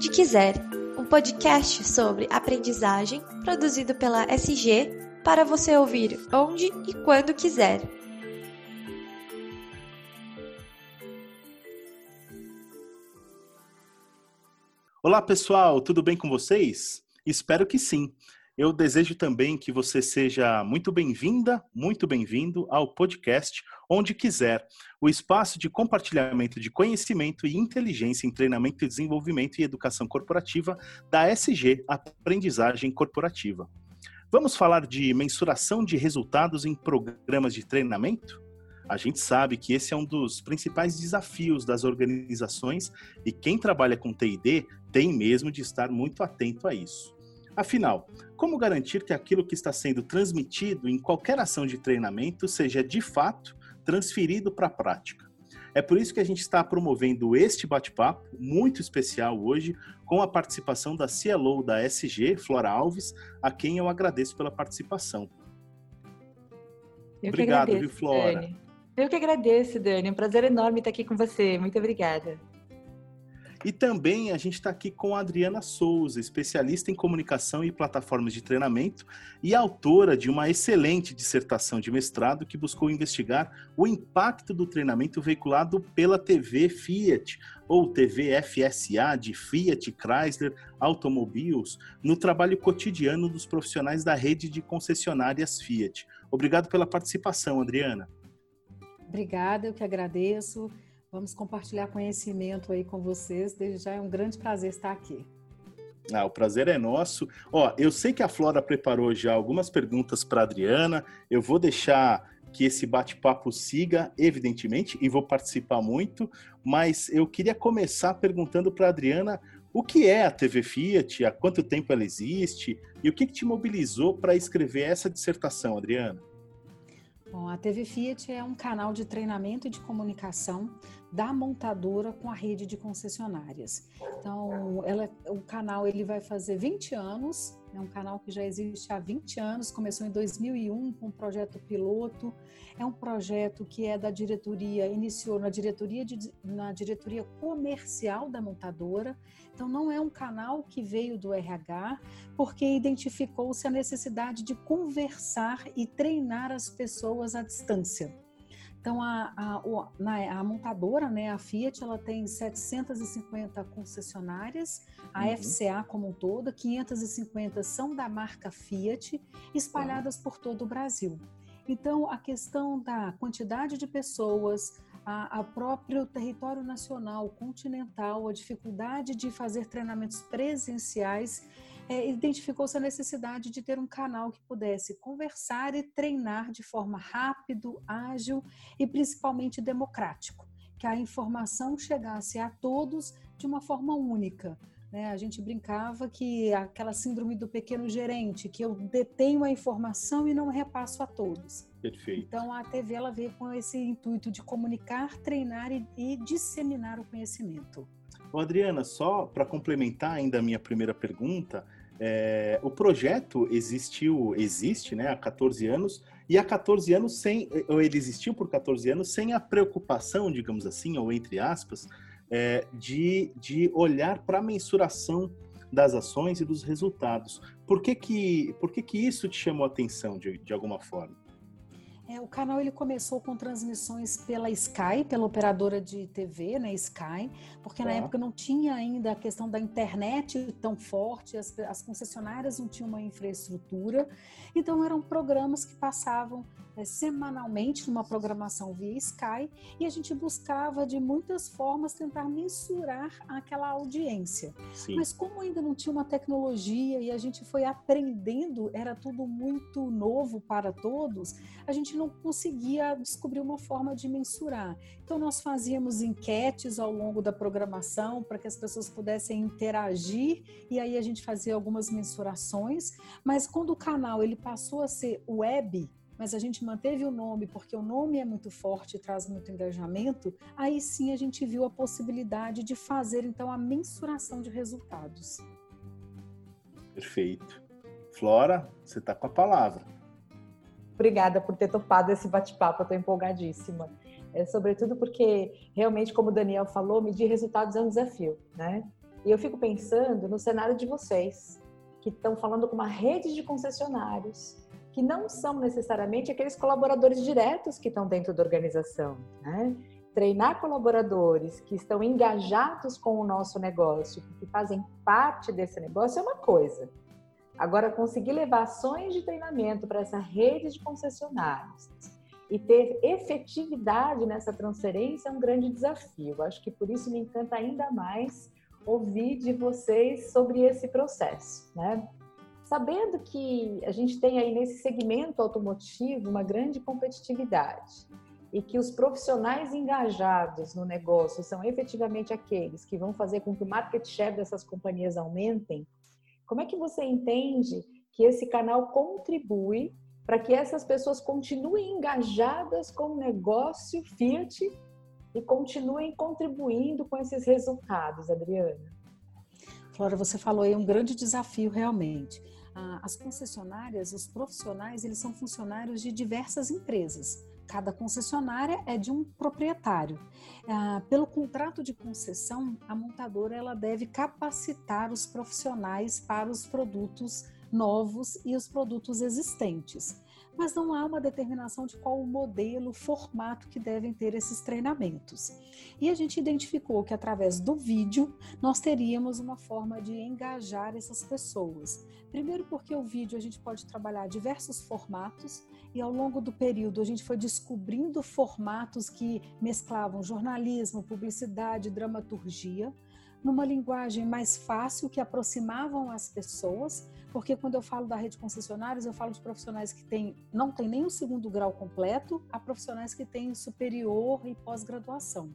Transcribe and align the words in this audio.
Onde 0.00 0.08
Quiser, 0.12 0.54
um 0.96 1.04
podcast 1.04 1.84
sobre 1.84 2.26
aprendizagem 2.30 3.20
produzido 3.44 3.94
pela 3.94 4.22
SG 4.32 4.88
para 5.22 5.44
você 5.44 5.76
ouvir 5.76 6.18
onde 6.32 6.68
e 6.88 6.94
quando 7.04 7.34
quiser. 7.34 7.82
Olá, 15.02 15.20
pessoal, 15.20 15.82
tudo 15.82 16.02
bem 16.02 16.16
com 16.16 16.30
vocês? 16.30 17.04
Espero 17.26 17.66
que 17.66 17.78
sim. 17.78 18.10
Eu 18.56 18.72
desejo 18.72 19.14
também 19.14 19.58
que 19.58 19.70
você 19.70 20.00
seja 20.00 20.64
muito 20.64 20.90
bem-vinda, 20.90 21.62
muito 21.74 22.06
bem-vindo 22.06 22.66
ao 22.70 22.94
podcast 22.94 23.62
Onde 23.92 24.14
Quiser, 24.14 24.64
o 25.00 25.08
espaço 25.08 25.58
de 25.58 25.68
compartilhamento 25.68 26.60
de 26.60 26.70
conhecimento 26.70 27.44
e 27.44 27.56
inteligência 27.56 28.24
em 28.24 28.30
treinamento 28.30 28.84
e 28.84 28.88
desenvolvimento 28.88 29.58
e 29.58 29.64
educação 29.64 30.06
corporativa 30.06 30.78
da 31.10 31.28
SG 31.28 31.84
Aprendizagem 31.88 32.92
Corporativa. 32.92 33.68
Vamos 34.30 34.54
falar 34.54 34.86
de 34.86 35.12
mensuração 35.12 35.84
de 35.84 35.96
resultados 35.96 36.64
em 36.64 36.72
programas 36.72 37.52
de 37.52 37.66
treinamento? 37.66 38.40
A 38.88 38.96
gente 38.96 39.18
sabe 39.18 39.56
que 39.56 39.72
esse 39.72 39.92
é 39.92 39.96
um 39.96 40.04
dos 40.04 40.40
principais 40.40 41.00
desafios 41.00 41.64
das 41.64 41.82
organizações 41.82 42.92
e 43.26 43.32
quem 43.32 43.58
trabalha 43.58 43.96
com 43.96 44.12
TD 44.12 44.68
tem 44.92 45.12
mesmo 45.12 45.50
de 45.50 45.62
estar 45.62 45.90
muito 45.90 46.22
atento 46.22 46.68
a 46.68 46.72
isso. 46.72 47.12
Afinal, 47.56 48.08
como 48.36 48.56
garantir 48.56 49.02
que 49.02 49.12
aquilo 49.12 49.44
que 49.44 49.54
está 49.54 49.72
sendo 49.72 50.00
transmitido 50.00 50.88
em 50.88 50.96
qualquer 50.96 51.40
ação 51.40 51.66
de 51.66 51.76
treinamento 51.76 52.46
seja 52.46 52.84
de 52.84 53.00
fato 53.00 53.58
transferido 53.84 54.50
para 54.50 54.66
a 54.66 54.70
prática? 54.70 55.30
É 55.74 55.80
por 55.80 55.98
isso 55.98 56.12
que 56.12 56.20
a 56.20 56.24
gente 56.24 56.40
está 56.40 56.64
promovendo 56.64 57.36
este 57.36 57.66
bate-papo 57.66 58.24
muito 58.38 58.80
especial 58.80 59.40
hoje, 59.40 59.76
com 60.04 60.20
a 60.20 60.26
participação 60.26 60.96
da 60.96 61.06
CLO 61.06 61.62
da 61.62 61.80
SG, 61.82 62.36
Flora 62.36 62.70
Alves, 62.70 63.14
a 63.40 63.50
quem 63.50 63.78
eu 63.78 63.88
agradeço 63.88 64.36
pela 64.36 64.50
participação. 64.50 65.30
Eu 67.22 67.28
Obrigado, 67.28 67.70
agradeço, 67.70 67.88
viu, 67.88 67.98
Flora? 67.98 68.34
Dani. 68.34 68.56
Eu 68.96 69.08
que 69.08 69.16
agradeço, 69.16 69.78
Dani. 69.78 70.08
É 70.08 70.10
um 70.10 70.14
prazer 70.14 70.44
enorme 70.44 70.80
estar 70.80 70.90
aqui 70.90 71.04
com 71.04 71.16
você. 71.16 71.56
Muito 71.58 71.78
obrigada. 71.78 72.38
E 73.62 73.70
também 73.70 74.32
a 74.32 74.38
gente 74.38 74.54
está 74.54 74.70
aqui 74.70 74.90
com 74.90 75.14
a 75.14 75.20
Adriana 75.20 75.60
Souza, 75.60 76.18
especialista 76.18 76.90
em 76.90 76.94
comunicação 76.94 77.62
e 77.62 77.70
plataformas 77.70 78.32
de 78.32 78.42
treinamento 78.42 79.04
e 79.42 79.54
autora 79.54 80.16
de 80.16 80.30
uma 80.30 80.48
excelente 80.48 81.14
dissertação 81.14 81.78
de 81.78 81.90
mestrado 81.90 82.46
que 82.46 82.56
buscou 82.56 82.90
investigar 82.90 83.70
o 83.76 83.86
impacto 83.86 84.54
do 84.54 84.66
treinamento 84.66 85.20
veiculado 85.20 85.80
pela 85.94 86.18
TV 86.18 86.70
Fiat, 86.70 87.38
ou 87.68 87.92
TV 87.92 88.40
FSA, 88.40 89.14
de 89.20 89.34
Fiat 89.34 89.92
Chrysler 89.92 90.54
Automobiles, 90.80 91.78
no 92.02 92.16
trabalho 92.16 92.56
cotidiano 92.56 93.28
dos 93.28 93.44
profissionais 93.44 94.02
da 94.02 94.14
rede 94.14 94.48
de 94.48 94.62
concessionárias 94.62 95.60
Fiat. 95.60 96.06
Obrigado 96.30 96.68
pela 96.68 96.86
participação, 96.86 97.60
Adriana. 97.60 98.08
Obrigada, 99.06 99.66
eu 99.66 99.74
que 99.74 99.84
agradeço. 99.84 100.70
Vamos 101.12 101.34
compartilhar 101.34 101.88
conhecimento 101.88 102.72
aí 102.72 102.84
com 102.84 103.00
vocês. 103.00 103.52
Desde 103.52 103.82
já 103.82 103.90
é 103.90 104.00
um 104.00 104.08
grande 104.08 104.38
prazer 104.38 104.70
estar 104.70 104.92
aqui. 104.92 105.26
Ah, 106.12 106.24
o 106.24 106.30
prazer 106.30 106.68
é 106.68 106.78
nosso. 106.78 107.28
Ó, 107.52 107.74
eu 107.76 107.90
sei 107.90 108.12
que 108.12 108.22
a 108.22 108.28
Flora 108.28 108.62
preparou 108.62 109.12
já 109.12 109.34
algumas 109.34 109.68
perguntas 109.68 110.22
para 110.22 110.42
Adriana. 110.42 111.04
Eu 111.28 111.42
vou 111.42 111.58
deixar 111.58 112.30
que 112.52 112.64
esse 112.64 112.86
bate-papo 112.86 113.50
siga, 113.50 114.12
evidentemente, 114.16 114.96
e 115.00 115.08
vou 115.08 115.24
participar 115.24 115.82
muito, 115.82 116.30
mas 116.64 117.08
eu 117.08 117.26
queria 117.26 117.56
começar 117.56 118.14
perguntando 118.14 118.70
para 118.70 118.88
Adriana 118.88 119.40
o 119.72 119.82
que 119.82 120.06
é 120.06 120.24
a 120.24 120.30
TV 120.30 120.62
Fiat, 120.62 121.24
há 121.24 121.32
quanto 121.32 121.60
tempo 121.60 121.92
ela 121.92 122.04
existe 122.04 122.78
e 123.02 123.08
o 123.08 123.12
que, 123.12 123.26
que 123.26 123.32
te 123.32 123.44
mobilizou 123.44 124.16
para 124.16 124.36
escrever 124.36 124.82
essa 124.82 125.10
dissertação, 125.10 125.76
Adriana? 125.76 126.20
Bom, 127.30 127.48
a 127.48 127.56
TV 127.56 127.84
Fiat 127.84 128.32
é 128.32 128.42
um 128.42 128.56
canal 128.56 128.92
de 128.92 129.04
treinamento 129.04 129.68
e 129.68 129.70
de 129.70 129.78
comunicação 129.80 130.68
da 131.12 131.32
montadora 131.32 132.12
com 132.12 132.30
a 132.30 132.34
rede 132.34 132.66
de 132.66 132.76
concessionárias. 132.76 133.88
Então, 134.18 134.82
ela, 134.86 135.10
o 135.28 135.40
canal 135.40 135.86
ele 135.86 136.04
vai 136.04 136.20
fazer 136.20 136.56
20 136.56 136.94
anos, 136.94 137.58
é 137.74 137.80
um 137.80 137.86
canal 137.86 138.18
que 138.18 138.30
já 138.30 138.44
existe 138.44 138.92
há 138.92 138.98
20 138.98 139.38
anos, 139.38 139.70
começou 139.70 140.06
em 140.06 140.10
2001 140.10 140.92
com 140.94 141.06
um 141.06 141.10
projeto 141.10 141.58
piloto. 141.60 142.34
É 142.76 142.84
um 142.84 142.92
projeto 142.92 143.64
que 143.64 143.86
é 143.86 143.96
da 143.96 144.10
diretoria, 144.10 144.86
iniciou 144.86 145.38
na 145.38 145.50
diretoria, 145.50 146.04
de, 146.04 146.32
na 146.42 146.72
diretoria 146.72 147.24
comercial 147.40 148.28
da 148.28 148.40
montadora. 148.40 149.16
Então, 149.54 149.68
não 149.68 149.90
é 149.90 150.00
um 150.00 150.10
canal 150.10 150.64
que 150.64 150.82
veio 150.82 151.18
do 151.18 151.32
RH, 151.32 152.00
porque 152.36 152.64
identificou-se 152.64 153.66
a 153.66 153.70
necessidade 153.70 154.42
de 154.42 154.54
conversar 154.54 155.64
e 155.76 155.86
treinar 155.86 156.50
as 156.50 156.70
pessoas 156.70 157.34
à 157.34 157.42
distância. 157.42 158.12
Então, 158.80 159.02
a, 159.02 159.32
a, 159.36 160.38
a, 160.38 160.42
montadora, 160.44 161.10
né, 161.10 161.30
a 161.30 161.36
Fiat, 161.36 161.82
ela 161.82 161.98
tem 161.98 162.26
750 162.26 163.62
concessionárias, 163.64 164.86
a 165.12 165.26
uhum. 165.26 165.36
FCA 165.36 165.84
como 165.86 166.08
um 166.08 166.12
todo, 166.14 166.50
550 166.50 167.62
são 167.62 167.94
da 167.94 168.08
marca 168.08 168.50
Fiat, 168.50 169.20
espalhadas 169.54 170.16
uhum. 170.16 170.22
por 170.22 170.38
todo 170.38 170.62
o 170.62 170.66
Brasil. 170.66 171.18
Então, 171.68 172.10
a 172.10 172.16
questão 172.16 172.80
da 172.80 173.12
quantidade 173.12 173.76
de 173.76 173.86
pessoas, 173.86 174.80
a, 175.04 175.40
a 175.40 175.44
próprio 175.44 176.06
território 176.06 176.62
nacional, 176.62 177.28
continental, 177.28 178.28
a 178.28 178.32
dificuldade 178.32 179.14
de 179.14 179.30
fazer 179.30 179.66
treinamentos 179.66 180.22
presenciais, 180.22 181.46
é, 181.90 182.08
identificou-se 182.08 182.76
a 182.76 182.80
necessidade 182.80 183.50
de 183.50 183.60
ter 183.60 183.76
um 183.76 183.86
canal 183.86 184.30
que 184.30 184.40
pudesse 184.42 184.94
conversar 185.00 185.74
e 185.74 185.82
treinar 185.82 186.52
de 186.52 186.62
forma 186.62 186.96
rápido, 186.96 187.82
ágil 187.84 188.44
e 188.78 188.86
principalmente 188.86 189.60
democrático, 189.60 190.46
que 190.78 190.86
a 190.86 190.94
informação 190.94 191.76
chegasse 191.76 192.38
a 192.38 192.48
todos 192.48 193.12
de 193.36 193.44
uma 193.44 193.60
forma 193.60 193.96
única. 193.96 194.56
Né? 194.92 195.06
A 195.06 195.16
gente 195.16 195.42
brincava 195.42 196.08
que 196.08 196.54
aquela 196.54 196.92
síndrome 196.92 197.34
do 197.34 197.48
pequeno 197.48 197.88
gerente, 197.88 198.48
que 198.48 198.64
eu 198.64 198.72
detenho 198.76 199.42
a 199.42 199.50
informação 199.50 200.28
e 200.28 200.34
não 200.34 200.46
repasso 200.46 201.02
a 201.02 201.08
todos. 201.08 201.68
Perfeito. 201.82 202.24
Então 202.28 202.52
a 202.52 202.62
TV 202.62 202.94
ela 202.94 203.10
veio 203.10 203.32
com 203.32 203.52
esse 203.52 203.76
intuito 203.76 204.30
de 204.30 204.44
comunicar, 204.44 205.16
treinar 205.18 205.72
e, 205.72 205.84
e 205.96 206.16
disseminar 206.18 207.00
o 207.00 207.04
conhecimento. 207.04 207.88
Ô, 208.32 208.38
Adriana, 208.38 208.84
só 208.84 209.26
para 209.26 209.44
complementar 209.44 210.12
ainda 210.12 210.38
a 210.38 210.42
minha 210.42 210.58
primeira 210.58 210.94
pergunta, 210.94 211.66
é, 212.02 212.58
o 212.62 212.70
projeto 212.70 213.46
existiu, 213.50 214.34
existe 214.34 214.96
né, 214.96 215.08
há 215.08 215.16
14 215.16 215.66
anos, 215.66 216.02
e 216.26 216.38
há 216.38 216.44
14 216.44 216.94
anos 216.94 217.20
sem, 217.20 217.46
ou 217.68 217.82
ele 217.82 217.98
existiu 217.98 218.32
por 218.32 218.48
14 218.48 218.88
anos 218.88 219.12
sem 219.12 219.34
a 219.34 219.40
preocupação, 219.40 220.32
digamos 220.32 220.64
assim, 220.64 220.96
ou 220.96 221.12
entre 221.12 221.38
aspas, 221.38 221.86
é, 222.30 222.66
de, 222.72 223.30
de 223.36 223.70
olhar 223.74 224.20
para 224.20 224.38
a 224.38 224.42
mensuração 224.42 225.30
das 225.70 225.92
ações 225.92 226.40
e 226.40 226.44
dos 226.44 226.62
resultados. 226.62 227.42
Por 227.66 227.82
que 227.82 227.94
que, 227.94 228.54
por 228.58 228.72
que, 228.72 228.82
que 228.82 228.98
isso 228.98 229.28
te 229.28 229.36
chamou 229.36 229.64
a 229.64 229.68
atenção 229.68 230.18
de, 230.18 230.38
de 230.38 230.52
alguma 230.54 230.80
forma? 230.80 231.16
É, 232.10 232.20
o 232.20 232.26
canal 232.26 232.60
ele 232.60 232.72
começou 232.72 233.20
com 233.20 233.36
transmissões 233.36 234.16
pela 234.16 234.50
Sky, 234.50 235.04
pela 235.08 235.24
operadora 235.24 235.80
de 235.80 236.08
TV, 236.08 236.58
né, 236.58 236.74
Sky, 236.74 237.30
porque 237.62 237.84
na 237.84 237.90
tá. 237.92 237.96
época 237.98 238.18
não 238.18 238.32
tinha 238.32 238.74
ainda 238.74 239.12
a 239.12 239.14
questão 239.14 239.48
da 239.48 239.60
internet 239.60 240.52
tão 240.60 240.74
forte, 240.74 241.36
as, 241.36 241.56
as 241.60 241.82
concessionárias 241.82 242.58
não 242.58 242.66
tinham 242.66 242.88
uma 242.88 243.00
infraestrutura, 243.00 244.08
então 244.56 244.84
eram 244.84 245.00
programas 245.00 245.64
que 245.64 245.76
passavam 245.76 246.44
é, 246.76 246.84
semanalmente 246.84 247.86
numa 247.88 248.02
programação 248.02 248.72
via 248.72 248.96
Sky 248.96 249.50
e 249.78 249.84
a 249.84 249.90
gente 249.90 250.14
buscava 250.14 250.86
de 250.86 250.98
muitas 250.98 251.48
formas 251.48 251.92
tentar 251.92 252.24
mensurar 252.24 253.10
aquela 253.28 253.68
audiência. 253.68 254.54
Sim. 254.72 254.96
Mas 254.96 255.12
como 255.12 255.40
ainda 255.40 255.60
não 255.60 255.74
tinha 255.74 255.92
uma 255.92 256.04
tecnologia 256.04 257.00
e 257.00 257.10
a 257.10 257.18
gente 257.18 257.44
foi 257.44 257.64
aprendendo, 257.64 258.70
era 258.72 258.94
tudo 258.94 259.26
muito 259.26 259.90
novo 259.90 260.40
para 260.40 260.72
todos, 260.72 261.36
a 261.66 261.72
gente 261.72 261.96
não 262.00 262.08
conseguia 262.08 262.94
descobrir 262.94 263.40
uma 263.40 263.58
forma 263.58 263.94
de 263.94 264.08
mensurar. 264.08 264.76
Então 265.04 265.18
nós 265.18 265.40
fazíamos 265.42 266.00
enquetes 266.00 266.78
ao 266.78 266.90
longo 266.90 267.20
da 267.20 267.32
programação 267.32 268.22
para 268.22 268.38
que 268.38 268.48
as 268.48 268.56
pessoas 268.56 268.88
pudessem 268.88 269.40
interagir 269.40 270.42
e 270.70 270.80
aí 270.80 270.96
a 270.96 271.02
gente 271.02 271.22
fazia 271.22 271.54
algumas 271.54 271.90
mensurações, 271.90 272.96
mas 273.22 273.46
quando 273.46 273.70
o 273.70 273.76
canal 273.76 274.22
ele 274.22 274.34
passou 274.34 274.82
a 274.82 274.88
ser 274.88 275.22
web, 275.28 275.90
mas 276.16 276.34
a 276.34 276.38
gente 276.38 276.64
manteve 276.64 277.04
o 277.04 277.10
nome 277.10 277.46
porque 277.46 277.76
o 277.76 277.82
nome 277.82 278.18
é 278.18 278.24
muito 278.24 278.50
forte 278.50 278.96
e 278.96 278.98
traz 278.98 279.28
muito 279.28 279.50
engajamento, 279.50 280.34
aí 280.56 280.80
sim 280.80 281.12
a 281.12 281.16
gente 281.16 281.44
viu 281.44 281.64
a 281.64 281.70
possibilidade 281.70 282.62
de 282.62 282.74
fazer 282.74 283.24
então 283.24 283.52
a 283.52 283.58
mensuração 283.58 284.40
de 284.40 284.48
resultados. 284.48 285.38
Perfeito. 286.94 287.62
Flora, 288.12 288.70
você 288.84 288.98
está 288.98 289.14
com 289.14 289.26
a 289.26 289.30
palavra. 289.30 289.99
Obrigada 291.00 291.40
por 291.40 291.56
ter 291.56 291.68
topado 291.68 292.12
esse 292.12 292.28
bate-papo, 292.28 292.82
eu 292.82 292.84
estou 292.84 292.94
empolgadíssima. 292.98 293.88
É, 294.34 294.44
sobretudo 294.44 294.94
porque, 294.94 295.70
realmente, 295.74 296.12
como 296.12 296.28
o 296.28 296.32
Daniel 296.32 296.66
falou, 296.66 297.00
medir 297.00 297.26
resultados 297.26 297.74
é 297.74 297.80
um 297.80 297.88
desafio, 297.88 298.38
né? 298.54 298.84
E 299.24 299.30
eu 299.30 299.38
fico 299.38 299.56
pensando 299.56 300.28
no 300.28 300.38
cenário 300.38 300.76
de 300.76 300.84
vocês, 300.84 301.58
que 302.02 302.10
estão 302.10 302.36
falando 302.36 302.68
com 302.68 302.74
uma 302.74 302.86
rede 302.86 303.34
de 303.34 303.42
concessionários, 303.42 304.58
que 304.92 305.00
não 305.00 305.26
são 305.26 305.58
necessariamente 305.58 306.30
aqueles 306.30 306.54
colaboradores 306.54 307.24
diretos 307.24 307.78
que 307.78 307.88
estão 307.88 308.06
dentro 308.06 308.34
da 308.34 308.42
organização. 308.42 309.16
Né? 309.40 309.74
Treinar 310.14 310.60
colaboradores 310.60 311.60
que 311.60 311.76
estão 311.76 312.02
engajados 312.02 312.98
com 312.98 313.18
o 313.18 313.24
nosso 313.24 313.58
negócio, 313.58 314.22
que 314.38 314.44
fazem 314.44 314.84
parte 315.02 315.50
desse 315.50 315.80
negócio, 315.80 316.18
é 316.18 316.22
uma 316.22 316.36
coisa. 316.36 316.90
Agora, 317.60 317.92
conseguir 317.92 318.32
levar 318.32 318.62
ações 318.62 319.12
de 319.12 319.20
treinamento 319.20 319.86
para 319.86 320.00
essa 320.00 320.18
rede 320.18 320.70
de 320.70 320.82
concessionários 320.82 321.90
e 322.50 322.58
ter 322.58 322.98
efetividade 323.02 324.24
nessa 324.24 324.50
transferência 324.50 325.28
é 325.28 325.32
um 325.32 325.38
grande 325.38 325.68
desafio. 325.68 326.42
Acho 326.42 326.62
que 326.64 326.70
por 326.70 326.88
isso 326.88 327.10
me 327.10 327.18
encanta 327.18 327.56
ainda 327.56 327.90
mais 327.90 328.50
ouvir 328.86 329.36
de 329.36 329.52
vocês 329.52 330.32
sobre 330.32 330.60
esse 330.60 330.88
processo, 330.88 331.70
né? 331.76 332.08
Sabendo 332.64 333.18
que 333.18 333.82
a 333.84 333.92
gente 333.92 334.18
tem 334.18 334.38
aí 334.38 334.54
nesse 334.54 334.78
segmento 334.78 335.42
automotivo 335.42 336.30
uma 336.30 336.42
grande 336.42 336.80
competitividade 336.80 338.08
e 338.50 338.62
que 338.62 338.78
os 338.78 338.90
profissionais 338.90 339.74
engajados 339.74 340.74
no 340.74 340.86
negócio 340.86 341.44
são 341.44 341.62
efetivamente 341.62 342.32
aqueles 342.32 342.86
que 342.86 342.96
vão 342.96 343.12
fazer 343.12 343.40
com 343.40 343.54
que 343.54 343.62
o 343.62 343.68
market 343.68 344.06
share 344.06 344.34
dessas 344.34 344.64
companhias 344.64 345.18
aumentem, 345.18 345.86
como 346.50 346.62
é 346.62 346.66
que 346.66 346.74
você 346.74 347.04
entende 347.04 347.80
que 348.10 348.24
esse 348.24 348.44
canal 348.48 348.88
contribui 348.88 349.94
para 350.26 350.36
que 350.36 350.52
essas 350.52 350.82
pessoas 350.82 351.20
continuem 351.20 351.92
engajadas 351.92 352.90
com 352.90 353.12
o 353.12 353.16
negócio 353.16 354.02
Fiat 354.16 354.58
e 355.32 355.42
continuem 355.42 356.12
contribuindo 356.16 357.04
com 357.04 357.16
esses 357.18 357.46
resultados, 357.46 358.28
Adriana? 358.28 358.92
Flora, 359.92 360.16
você 360.16 360.36
falou 360.38 360.64
aí 360.64 360.74
um 360.74 360.84
grande 360.84 361.14
desafio 361.14 361.70
realmente. 361.70 362.42
Ah, 362.74 362.98
as 363.00 363.14
concessionárias, 363.14 364.12
os 364.12 364.26
profissionais, 364.26 365.04
eles 365.04 365.18
são 365.18 365.32
funcionários 365.32 366.02
de 366.02 366.10
diversas 366.10 366.68
empresas 366.68 367.46
cada 367.70 367.92
concessionária 367.92 368.82
é 368.84 368.98
de 368.98 369.12
um 369.12 369.22
proprietário. 369.22 370.18
Ah, 370.68 371.02
pelo 371.08 371.24
contrato 371.24 371.84
de 371.84 371.94
concessão, 371.94 372.76
a 372.88 372.96
montadora 372.96 373.54
ela 373.54 373.74
deve 373.74 374.06
capacitar 374.06 375.12
os 375.12 375.24
profissionais 375.24 376.18
para 376.18 376.50
os 376.50 376.66
produtos 376.66 377.48
novos 377.70 378.36
e 378.44 378.56
os 378.56 378.66
produtos 378.66 379.20
existentes 379.20 380.20
mas 380.60 380.74
não 380.74 380.92
há 380.92 381.06
uma 381.06 381.22
determinação 381.22 381.86
de 381.86 381.96
qual 381.96 382.20
o 382.20 382.26
modelo, 382.26 382.90
o 382.90 382.92
formato 382.92 383.66
que 383.66 383.80
devem 383.80 384.12
ter 384.12 384.34
esses 384.34 384.60
treinamentos. 384.60 385.50
E 385.98 386.10
a 386.10 386.14
gente 386.14 386.38
identificou 386.38 387.02
que 387.02 387.14
através 387.14 387.58
do 387.58 387.74
vídeo 387.74 388.36
nós 388.60 388.78
teríamos 388.78 389.38
uma 389.38 389.56
forma 389.56 390.02
de 390.02 390.12
engajar 390.12 390.94
essas 390.94 391.24
pessoas. 391.24 392.06
Primeiro 392.30 392.66
porque 392.66 392.94
o 392.94 393.02
vídeo 393.02 393.38
a 393.38 393.40
gente 393.40 393.58
pode 393.58 393.86
trabalhar 393.86 394.28
diversos 394.28 394.82
formatos 394.82 395.66
e 395.94 396.00
ao 396.02 396.12
longo 396.12 396.42
do 396.42 396.52
período 396.52 397.00
a 397.00 397.04
gente 397.04 397.24
foi 397.24 397.38
descobrindo 397.38 398.22
formatos 398.22 399.08
que 399.08 399.40
mesclavam 399.62 400.22
jornalismo, 400.22 401.02
publicidade, 401.02 401.88
dramaturgia 401.88 402.92
numa 403.42 403.64
linguagem 403.64 404.26
mais 404.26 404.56
fácil 404.56 405.08
que 405.08 405.20
aproximavam 405.20 406.10
as 406.10 406.28
pessoas, 406.28 407.08
porque 407.32 407.56
quando 407.56 407.74
eu 407.74 407.82
falo 407.82 408.06
da 408.06 408.16
rede 408.16 408.32
de 408.32 408.38
concessionários, 408.38 409.06
eu 409.06 409.12
falo 409.12 409.32
de 409.32 409.40
profissionais 409.40 409.92
que 409.92 410.04
têm, 410.04 410.36
não 410.52 410.70
têm 410.70 410.88
nem 410.88 411.04
o 411.04 411.10
segundo 411.10 411.48
grau 411.48 411.72
completo, 411.72 412.42
a 412.50 412.58
profissionais 412.58 413.14
que 413.14 413.24
têm 413.24 413.54
superior 413.54 414.40
e 414.44 414.54
pós-graduação. 414.54 415.50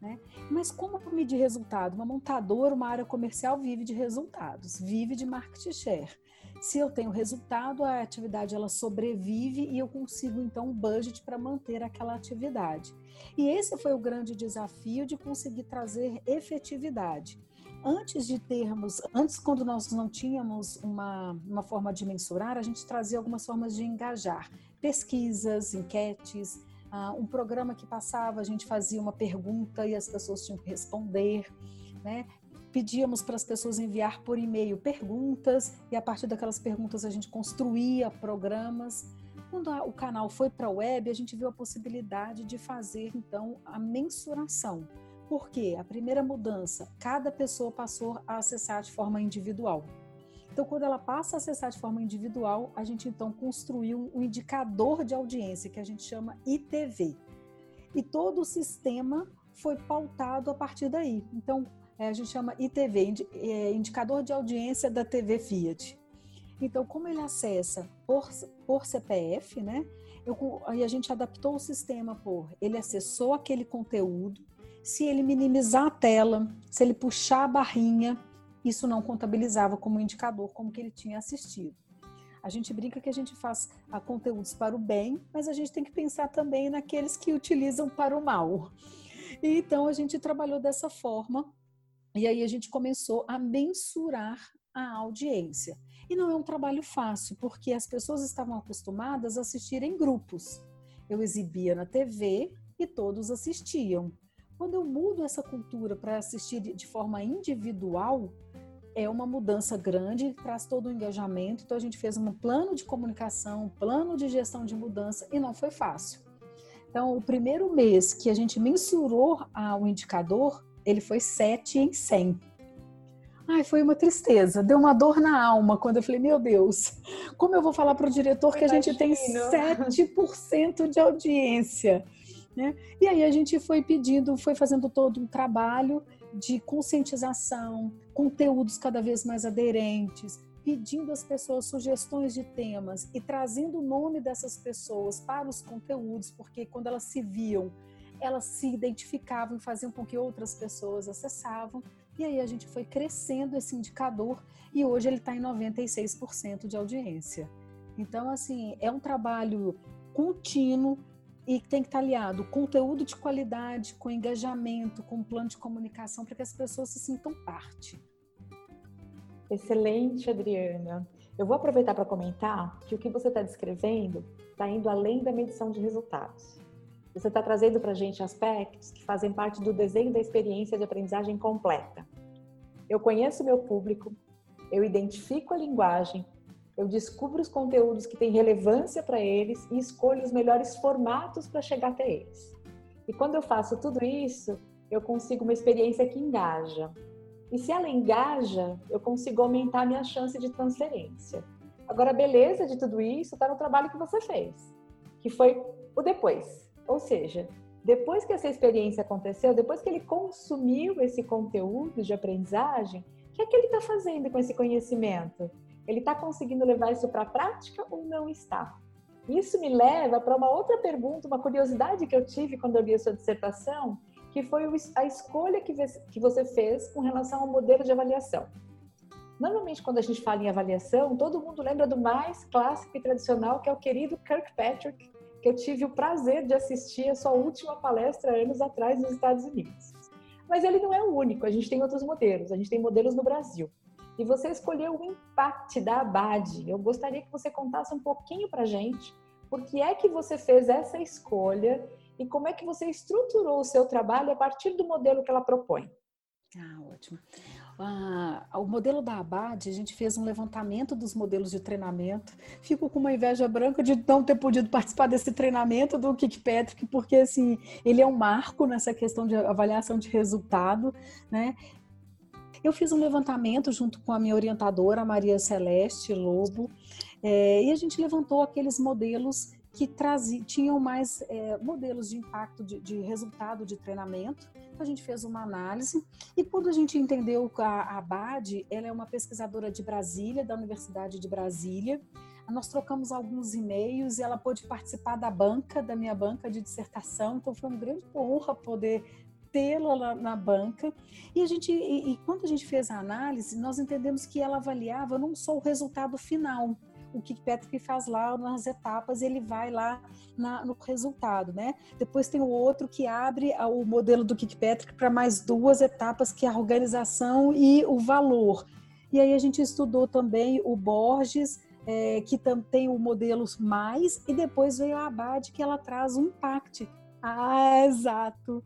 Né? 0.00 0.18
Mas 0.50 0.72
como 0.72 0.98
medir 1.12 1.36
resultado? 1.36 1.94
Uma 1.94 2.04
montadora, 2.04 2.74
uma 2.74 2.88
área 2.88 3.04
comercial 3.04 3.58
vive 3.58 3.84
de 3.84 3.92
resultados, 3.92 4.80
vive 4.80 5.14
de 5.14 5.24
market 5.24 5.72
share. 5.72 6.08
Se 6.60 6.78
eu 6.78 6.90
tenho 6.90 7.10
resultado, 7.10 7.82
a 7.82 8.02
atividade 8.02 8.54
ela 8.54 8.68
sobrevive 8.68 9.62
e 9.62 9.78
eu 9.78 9.88
consigo 9.88 10.40
então 10.40 10.68
um 10.68 10.72
budget 10.72 11.22
para 11.22 11.36
manter 11.36 11.82
aquela 11.82 12.14
atividade. 12.14 12.94
E 13.36 13.48
esse 13.48 13.76
foi 13.76 13.92
o 13.92 13.98
grande 13.98 14.36
desafio 14.36 15.04
de 15.04 15.16
conseguir 15.16 15.64
trazer 15.64 16.22
efetividade. 16.24 17.40
Antes 17.84 18.28
de 18.28 18.38
termos, 18.38 19.02
antes 19.12 19.40
quando 19.40 19.64
nós 19.64 19.90
não 19.90 20.08
tínhamos 20.08 20.76
uma, 20.76 21.32
uma 21.44 21.64
forma 21.64 21.92
de 21.92 22.06
mensurar, 22.06 22.56
a 22.56 22.62
gente 22.62 22.86
trazia 22.86 23.18
algumas 23.18 23.44
formas 23.44 23.74
de 23.74 23.82
engajar. 23.82 24.48
Pesquisas, 24.80 25.74
enquetes, 25.74 26.54
uh, 26.92 27.18
um 27.18 27.26
programa 27.26 27.74
que 27.74 27.84
passava, 27.84 28.40
a 28.40 28.44
gente 28.44 28.66
fazia 28.66 29.00
uma 29.00 29.12
pergunta 29.12 29.84
e 29.84 29.96
as 29.96 30.08
pessoas 30.08 30.46
tinham 30.46 30.58
que 30.58 30.70
responder. 30.70 31.52
Né? 32.04 32.26
Pedíamos 32.72 33.22
para 33.22 33.36
as 33.36 33.44
pessoas 33.44 33.78
enviar 33.78 34.22
por 34.22 34.38
e-mail 34.38 34.78
perguntas 34.78 35.74
e 35.90 35.96
a 35.96 36.02
partir 36.02 36.26
daquelas 36.26 36.58
perguntas 36.58 37.04
a 37.04 37.10
gente 37.10 37.28
construía 37.28 38.10
programas. 38.10 39.06
Quando 39.50 39.70
a, 39.70 39.84
o 39.84 39.92
canal 39.92 40.30
foi 40.30 40.48
para 40.48 40.66
a 40.66 40.70
web, 40.70 41.10
a 41.10 41.14
gente 41.14 41.36
viu 41.36 41.48
a 41.48 41.52
possibilidade 41.52 42.44
de 42.44 42.56
fazer 42.56 43.12
então 43.14 43.58
a 43.64 43.78
mensuração. 43.78 44.88
Por 45.28 45.50
quê? 45.50 45.76
A 45.78 45.84
primeira 45.84 46.22
mudança, 46.22 46.90
cada 46.98 47.30
pessoa 47.30 47.70
passou 47.70 48.18
a 48.26 48.38
acessar 48.38 48.82
de 48.82 48.90
forma 48.92 49.20
individual. 49.20 49.84
Então, 50.50 50.66
quando 50.66 50.82
ela 50.82 50.98
passa 50.98 51.36
a 51.36 51.38
acessar 51.38 51.70
de 51.70 51.78
forma 51.78 52.02
individual, 52.02 52.70
a 52.76 52.84
gente 52.84 53.08
então 53.08 53.32
construiu 53.32 54.10
um 54.14 54.22
indicador 54.22 55.02
de 55.02 55.14
audiência 55.14 55.70
que 55.70 55.80
a 55.80 55.84
gente 55.84 56.02
chama 56.02 56.36
ITV. 56.44 57.16
E 57.94 58.02
todo 58.02 58.42
o 58.42 58.44
sistema 58.44 59.26
foi 59.54 59.76
pautado 59.76 60.50
a 60.50 60.54
partir 60.54 60.90
daí. 60.90 61.24
Então, 61.32 61.66
é, 62.02 62.08
a 62.08 62.12
gente 62.12 62.30
chama 62.30 62.56
ITV, 62.58 63.14
é, 63.34 63.72
Indicador 63.72 64.24
de 64.24 64.32
Audiência 64.32 64.90
da 64.90 65.04
TV 65.04 65.38
Fiat. 65.38 65.96
Então, 66.60 66.84
como 66.84 67.06
ele 67.06 67.20
acessa 67.20 67.88
por, 68.04 68.28
por 68.66 68.84
CPF, 68.84 69.62
né? 69.62 69.86
Eu, 70.26 70.62
aí 70.66 70.82
a 70.82 70.88
gente 70.88 71.12
adaptou 71.12 71.54
o 71.54 71.60
sistema 71.60 72.16
por 72.16 72.52
ele 72.60 72.76
acessou 72.76 73.34
aquele 73.34 73.64
conteúdo. 73.64 74.40
Se 74.82 75.04
ele 75.04 75.22
minimizar 75.22 75.86
a 75.86 75.90
tela, 75.90 76.52
se 76.68 76.82
ele 76.82 76.92
puxar 76.92 77.44
a 77.44 77.48
barrinha, 77.48 78.18
isso 78.64 78.88
não 78.88 79.00
contabilizava 79.00 79.76
como 79.76 80.00
indicador, 80.00 80.52
como 80.52 80.72
que 80.72 80.80
ele 80.80 80.90
tinha 80.90 81.18
assistido. 81.18 81.76
A 82.42 82.48
gente 82.48 82.74
brinca 82.74 83.00
que 83.00 83.08
a 83.08 83.14
gente 83.14 83.32
faz 83.36 83.68
a 83.92 84.00
conteúdos 84.00 84.54
para 84.54 84.74
o 84.74 84.78
bem, 84.78 85.20
mas 85.32 85.46
a 85.46 85.52
gente 85.52 85.70
tem 85.70 85.84
que 85.84 85.92
pensar 85.92 86.26
também 86.26 86.68
naqueles 86.68 87.16
que 87.16 87.32
utilizam 87.32 87.88
para 87.88 88.16
o 88.16 88.24
mal. 88.24 88.72
Então 89.40 89.86
a 89.86 89.92
gente 89.92 90.18
trabalhou 90.18 90.58
dessa 90.58 90.90
forma 90.90 91.52
e 92.14 92.26
aí 92.26 92.42
a 92.42 92.46
gente 92.46 92.68
começou 92.68 93.24
a 93.26 93.38
mensurar 93.38 94.38
a 94.74 94.96
audiência. 94.98 95.76
E 96.08 96.16
não 96.16 96.30
é 96.30 96.34
um 96.34 96.42
trabalho 96.42 96.82
fácil, 96.82 97.36
porque 97.36 97.72
as 97.72 97.86
pessoas 97.86 98.22
estavam 98.22 98.56
acostumadas 98.56 99.38
a 99.38 99.40
assistir 99.42 99.82
em 99.82 99.96
grupos. 99.96 100.62
Eu 101.08 101.22
exibia 101.22 101.74
na 101.74 101.86
TV 101.86 102.52
e 102.78 102.86
todos 102.86 103.30
assistiam. 103.30 104.12
Quando 104.58 104.74
eu 104.74 104.84
mudo 104.84 105.24
essa 105.24 105.42
cultura 105.42 105.96
para 105.96 106.18
assistir 106.18 106.60
de 106.60 106.86
forma 106.86 107.22
individual, 107.22 108.32
é 108.94 109.08
uma 109.08 109.26
mudança 109.26 109.76
grande, 109.76 110.34
traz 110.34 110.66
todo 110.66 110.86
o 110.86 110.92
engajamento. 110.92 111.64
Então 111.64 111.76
a 111.76 111.80
gente 111.80 111.96
fez 111.96 112.16
um 112.16 112.32
plano 112.32 112.74
de 112.74 112.84
comunicação, 112.84 113.64
um 113.64 113.68
plano 113.68 114.16
de 114.16 114.28
gestão 114.28 114.64
de 114.64 114.76
mudança 114.76 115.26
e 115.32 115.40
não 115.40 115.54
foi 115.54 115.70
fácil. 115.70 116.20
Então, 116.92 117.16
o 117.16 117.22
primeiro 117.22 117.72
mês 117.72 118.12
que 118.12 118.28
a 118.28 118.34
gente 118.34 118.60
mensurou 118.60 119.40
o 119.80 119.86
indicador, 119.86 120.62
ele 120.84 121.00
foi 121.00 121.20
7 121.20 121.78
em 121.78 121.92
100. 121.92 122.38
Ai, 123.48 123.64
foi 123.64 123.82
uma 123.82 123.94
tristeza, 123.94 124.62
deu 124.62 124.78
uma 124.78 124.92
dor 124.92 125.20
na 125.20 125.44
alma 125.44 125.76
quando 125.76 125.96
eu 125.96 126.02
falei, 126.02 126.20
meu 126.20 126.38
Deus, 126.38 126.98
como 127.36 127.54
eu 127.54 127.62
vou 127.62 127.72
falar 127.72 127.94
para 127.94 128.06
o 128.06 128.10
diretor 128.10 128.56
que 128.56 128.64
a 128.64 128.68
gente 128.68 128.96
tem 128.96 129.12
7% 129.12 130.88
de 130.88 131.00
audiência? 131.00 132.04
Né? 132.56 132.74
E 133.00 133.06
aí 133.06 133.24
a 133.24 133.30
gente 133.30 133.58
foi 133.58 133.82
pedindo, 133.82 134.36
foi 134.36 134.54
fazendo 134.54 134.88
todo 134.88 135.20
um 135.20 135.26
trabalho 135.26 136.02
de 136.32 136.60
conscientização, 136.60 137.92
conteúdos 138.14 138.78
cada 138.78 139.02
vez 139.02 139.24
mais 139.24 139.44
aderentes, 139.44 140.40
pedindo 140.64 141.10
às 141.10 141.24
pessoas 141.24 141.66
sugestões 141.66 142.32
de 142.32 142.44
temas 142.44 143.08
e 143.12 143.20
trazendo 143.20 143.78
o 143.78 143.82
nome 143.82 144.20
dessas 144.20 144.56
pessoas 144.56 145.20
para 145.20 145.48
os 145.48 145.60
conteúdos, 145.60 146.30
porque 146.30 146.64
quando 146.64 146.86
elas 146.86 147.02
se 147.04 147.20
viam 147.20 147.72
elas 148.22 148.44
se 148.44 148.72
identificavam 148.72 149.58
faziam 149.58 149.90
com 149.90 150.06
que 150.06 150.16
outras 150.16 150.54
pessoas 150.54 151.08
acessavam. 151.08 151.82
E 152.18 152.24
aí 152.24 152.40
a 152.40 152.46
gente 152.46 152.66
foi 152.66 152.84
crescendo 152.84 153.56
esse 153.56 153.74
indicador 153.74 154.42
e 154.72 154.84
hoje 154.84 155.08
ele 155.08 155.16
está 155.16 155.34
em 155.34 155.40
96% 155.40 156.66
de 156.66 156.76
audiência. 156.76 157.48
Então, 157.98 158.30
assim, 158.30 158.76
é 158.80 158.90
um 158.90 159.00
trabalho 159.00 159.74
contínuo 160.14 160.98
e 161.46 161.60
tem 161.60 161.82
que 161.82 161.88
estar 161.88 161.98
tá 161.98 162.04
aliado 162.04 162.44
conteúdo 162.44 163.04
de 163.04 163.16
qualidade, 163.16 163.94
com 163.94 164.10
engajamento, 164.10 165.02
com 165.02 165.22
plano 165.22 165.48
de 165.48 165.56
comunicação 165.56 166.24
para 166.24 166.36
que 166.36 166.42
as 166.42 166.52
pessoas 166.52 166.90
se 166.90 166.98
sintam 166.98 167.34
parte. 167.44 168.00
Excelente, 169.50 170.30
Adriana. 170.30 171.06
Eu 171.36 171.44
vou 171.44 171.56
aproveitar 171.56 171.94
para 171.94 172.04
comentar 172.04 172.78
que 172.80 172.94
o 172.94 172.98
que 172.98 173.10
você 173.10 173.28
está 173.28 173.42
descrevendo 173.42 174.24
está 174.50 174.68
indo 174.68 174.88
além 174.88 175.22
da 175.22 175.32
medição 175.32 175.70
de 175.70 175.80
resultados. 175.80 176.61
Você 177.14 177.28
está 177.28 177.42
trazendo 177.42 177.78
para 177.78 177.90
a 177.90 177.94
gente 177.94 178.22
aspectos 178.22 178.90
que 178.90 179.04
fazem 179.04 179.32
parte 179.32 179.60
do 179.60 179.72
desenho 179.72 180.12
da 180.12 180.18
experiência 180.18 180.78
de 180.78 180.84
aprendizagem 180.84 181.36
completa. 181.36 182.06
Eu 182.88 182.98
conheço 182.98 183.44
meu 183.44 183.58
público, 183.58 184.14
eu 184.70 184.82
identifico 184.82 185.52
a 185.52 185.58
linguagem, 185.58 186.24
eu 186.76 186.88
descubro 186.88 187.42
os 187.42 187.48
conteúdos 187.48 188.06
que 188.06 188.16
têm 188.16 188.30
relevância 188.30 189.02
para 189.02 189.20
eles 189.20 189.68
e 189.70 189.78
escolho 189.78 190.22
os 190.22 190.32
melhores 190.32 190.76
formatos 190.76 191.46
para 191.46 191.60
chegar 191.60 191.88
até 191.88 192.10
eles. 192.10 192.56
E 193.06 193.12
quando 193.12 193.34
eu 193.34 193.42
faço 193.42 193.78
tudo 193.78 194.02
isso, 194.02 194.58
eu 194.90 195.00
consigo 195.00 195.44
uma 195.44 195.52
experiência 195.52 196.08
que 196.08 196.18
engaja. 196.18 196.90
E 197.50 197.58
se 197.58 197.70
ela 197.70 197.88
engaja, 197.88 198.80
eu 198.88 198.98
consigo 198.98 199.42
aumentar 199.42 199.82
a 199.82 199.86
minha 199.86 200.02
chance 200.02 200.38
de 200.38 200.48
transferência. 200.48 201.44
Agora, 201.86 202.10
a 202.10 202.14
beleza 202.14 202.66
de 202.66 202.78
tudo 202.78 203.02
isso 203.02 203.34
está 203.34 203.46
no 203.46 203.56
trabalho 203.56 203.90
que 203.90 203.98
você 203.98 204.18
fez, 204.22 204.54
que 205.20 205.28
foi 205.28 205.62
o 205.94 206.00
depois. 206.00 206.71
Ou 206.92 206.98
seja, 206.98 207.48
depois 207.82 208.22
que 208.26 208.34
essa 208.34 208.50
experiência 208.50 209.00
aconteceu, 209.00 209.54
depois 209.54 209.80
que 209.80 209.88
ele 209.88 210.00
consumiu 210.00 211.00
esse 211.00 211.22
conteúdo 211.22 212.02
de 212.02 212.12
aprendizagem, 212.12 213.02
o 213.30 213.32
que 213.32 213.40
é 213.40 213.46
que 213.46 213.56
ele 213.56 213.68
está 213.68 213.80
fazendo 213.80 214.30
com 214.30 214.38
esse 214.38 214.52
conhecimento? 214.52 215.50
Ele 215.88 216.00
está 216.00 216.14
conseguindo 216.14 216.66
levar 216.66 216.92
isso 216.92 217.08
para 217.08 217.22
a 217.22 217.26
prática 217.26 217.82
ou 217.90 218.04
não 218.04 218.28
está? 218.28 218.78
Isso 219.26 219.58
me 219.58 219.70
leva 219.70 220.20
para 220.20 220.36
uma 220.36 220.50
outra 220.50 220.76
pergunta, 220.78 221.26
uma 221.26 221.38
curiosidade 221.38 222.06
que 222.06 222.14
eu 222.14 222.26
tive 222.26 222.58
quando 222.58 222.76
eu 222.76 222.82
li 222.82 222.92
a 222.92 222.98
sua 222.98 223.14
dissertação, 223.14 223.96
que 224.32 224.42
foi 224.42 224.64
a 224.94 225.06
escolha 225.06 225.62
que 225.62 226.20
você 226.20 226.44
fez 226.44 226.88
com 226.88 227.00
relação 227.00 227.40
ao 227.40 227.46
modelo 227.46 227.84
de 227.84 227.90
avaliação. 227.90 228.46
Normalmente, 229.40 229.82
quando 229.82 229.96
a 229.96 230.02
gente 230.02 230.20
fala 230.20 230.42
em 230.42 230.50
avaliação, 230.50 231.16
todo 231.16 231.40
mundo 231.40 231.62
lembra 231.62 231.86
do 231.86 231.96
mais 231.96 232.44
clássico 232.44 232.94
e 232.98 233.00
tradicional, 233.00 233.60
que 233.60 233.70
é 233.70 233.72
o 233.72 233.76
querido 233.76 234.18
Kirkpatrick, 234.18 235.10
que 235.42 235.48
eu 235.48 235.56
tive 235.56 235.84
o 235.84 235.90
prazer 235.90 236.46
de 236.46 236.54
assistir 236.54 237.10
a 237.10 237.14
sua 237.16 237.32
última 237.32 237.76
palestra 237.76 238.40
anos 238.40 238.60
atrás 238.60 238.98
nos 239.00 239.10
Estados 239.10 239.44
Unidos. 239.44 239.92
Mas 240.48 240.62
ele 240.62 240.78
não 240.78 240.94
é 240.94 241.02
o 241.02 241.14
único, 241.14 241.44
a 241.44 241.50
gente 241.50 241.68
tem 241.68 241.82
outros 241.82 242.02
modelos, 242.02 242.52
a 242.52 242.56
gente 242.56 242.70
tem 242.70 242.80
modelos 242.80 243.14
no 243.14 243.22
Brasil. 243.22 243.70
E 244.18 244.24
você 244.24 244.48
escolheu 244.50 244.94
o 244.94 245.04
Impact 245.04 245.80
da 245.80 246.00
Abad. 246.00 246.68
Eu 246.68 246.78
gostaria 246.78 247.22
que 247.22 247.32
você 247.32 247.50
contasse 247.50 247.92
um 247.92 247.98
pouquinho 247.98 248.48
para 248.48 248.64
gente 248.64 249.14
por 249.50 249.64
que 249.66 249.82
é 249.82 249.94
que 249.94 250.08
você 250.08 250.38
fez 250.38 250.68
essa 250.68 250.98
escolha 250.98 251.86
e 252.18 252.26
como 252.26 252.48
é 252.48 252.52
que 252.52 252.64
você 252.64 252.86
estruturou 252.86 253.60
o 253.60 253.64
seu 253.64 253.84
trabalho 253.86 254.30
a 254.30 254.36
partir 254.36 254.70
do 254.76 254.86
modelo 254.86 255.22
que 255.22 255.30
ela 255.30 255.40
propõe. 255.40 255.90
Ah, 256.56 256.80
ótimo. 256.92 257.18
Ah, 257.78 258.44
o 258.54 258.64
modelo 258.64 259.02
da 259.02 259.18
Abad, 259.18 259.68
a 259.68 259.72
gente 259.72 259.94
fez 259.94 260.16
um 260.16 260.24
levantamento 260.24 260.94
dos 260.94 261.14
modelos 261.14 261.50
de 261.50 261.58
treinamento. 261.58 262.32
Fico 262.60 262.88
com 262.88 262.98
uma 262.98 263.12
inveja 263.12 263.48
branca 263.48 263.82
de 263.82 263.96
não 264.06 264.22
ter 264.22 264.36
podido 264.36 264.68
participar 264.68 265.06
desse 265.06 265.32
treinamento 265.32 265.98
do 265.98 266.14
Kirkpatrick, 266.14 266.86
porque 266.86 267.16
assim, 267.16 267.58
ele 267.84 268.00
é 268.00 268.06
um 268.06 268.16
marco 268.16 268.66
nessa 268.66 268.92
questão 268.94 269.26
de 269.26 269.34
avaliação 269.34 269.98
de 269.98 270.08
resultado, 270.08 270.94
né? 271.30 271.56
Eu 272.62 272.72
fiz 272.72 272.92
um 272.92 273.00
levantamento 273.00 273.72
junto 273.72 274.00
com 274.02 274.12
a 274.12 274.20
minha 274.20 274.36
orientadora, 274.36 275.04
Maria 275.04 275.38
Celeste 275.38 276.14
Lobo, 276.14 276.70
é, 277.20 277.64
e 277.64 277.72
a 277.72 277.76
gente 277.76 278.00
levantou 278.00 278.40
aqueles 278.42 278.78
modelos 278.78 279.52
que 279.72 279.86
traziam, 279.86 280.44
tinham 280.44 280.78
mais 280.78 281.22
é, 281.28 281.56
modelos 281.58 282.10
de 282.10 282.18
impacto 282.18 282.62
de, 282.62 282.78
de, 282.80 283.00
resultado 283.00 283.64
de 283.64 283.76
treinamento. 283.76 284.48
Então, 284.54 284.80
a 284.80 284.84
gente 284.84 285.02
fez 285.02 285.24
uma 285.24 285.42
análise 285.42 286.04
e 286.36 286.44
quando 286.44 286.68
a 286.68 286.72
gente 286.72 286.98
entendeu 286.98 287.50
a, 287.58 287.98
a 287.98 288.00
BAD, 288.00 288.66
ela 288.70 288.86
é 288.86 288.92
uma 288.92 289.06
pesquisadora 289.06 289.70
de 289.70 289.82
Brasília, 289.82 290.44
da 290.44 290.54
Universidade 290.54 291.18
de 291.18 291.28
Brasília, 291.28 292.00
nós 292.50 292.68
trocamos 292.68 293.10
alguns 293.10 293.54
e-mails 293.54 294.18
e 294.18 294.22
ela 294.22 294.36
pôde 294.36 294.66
participar 294.66 295.16
da 295.16 295.30
banca, 295.30 295.82
da 295.82 295.96
minha 295.96 296.14
banca 296.14 296.50
de 296.50 296.60
dissertação, 296.60 297.36
então 297.38 297.54
foi 297.54 297.70
uma 297.70 297.78
grande 297.78 298.04
honra 298.14 298.54
poder 298.54 299.02
tê-la 299.50 300.14
na 300.14 300.34
banca. 300.34 300.92
E 301.34 301.42
a 301.42 301.46
gente, 301.46 301.70
e, 301.70 302.12
e, 302.12 302.16
quando 302.24 302.44
a 302.44 302.48
gente 302.48 302.66
fez 302.66 302.90
a 302.90 302.98
análise, 302.98 303.58
nós 303.58 303.78
entendemos 303.78 304.26
que 304.26 304.40
ela 304.40 304.56
avaliava 304.56 305.18
não 305.18 305.34
só 305.34 305.56
o 305.56 305.60
resultado 305.60 306.16
final, 306.16 306.76
o 307.14 307.20
que 307.22 307.34
Patrick 307.40 307.78
faz 307.78 308.06
lá 308.06 308.36
nas 308.36 308.66
etapas, 308.66 309.22
ele 309.22 309.40
vai 309.40 309.70
lá 309.70 310.00
na, 310.36 310.64
no 310.64 310.76
resultado, 310.80 311.52
né? 311.52 311.74
Depois 311.98 312.28
tem 312.28 312.40
o 312.40 312.48
outro 312.48 312.88
que 312.88 313.06
abre 313.06 313.52
o 313.60 313.84
modelo 313.84 314.24
do 314.24 314.36
Kirkpatrick 314.36 314.94
para 314.94 315.10
mais 315.10 315.40
duas 315.40 315.80
etapas, 315.80 316.32
que 316.32 316.46
é 316.46 316.48
a 316.48 316.58
organização 316.58 317.52
e 317.52 317.84
o 317.86 317.98
valor. 317.98 318.64
E 319.12 319.20
aí 319.20 319.34
a 319.34 319.38
gente 319.38 319.60
estudou 319.60 320.08
também 320.08 320.60
o 320.64 320.74
Borges, 320.74 321.60
é, 321.86 322.20
que 322.22 322.38
tem 322.70 322.88
o 322.88 322.98
modelo 322.98 323.44
mais, 323.58 324.22
e 324.26 324.34
depois 324.34 324.78
veio 324.78 324.96
a 324.96 325.06
Abad, 325.06 325.50
que 325.52 325.62
ela 325.62 325.76
traz 325.76 326.16
o 326.16 326.22
impact. 326.22 326.88
Ah, 327.20 327.84
exato. 327.86 328.62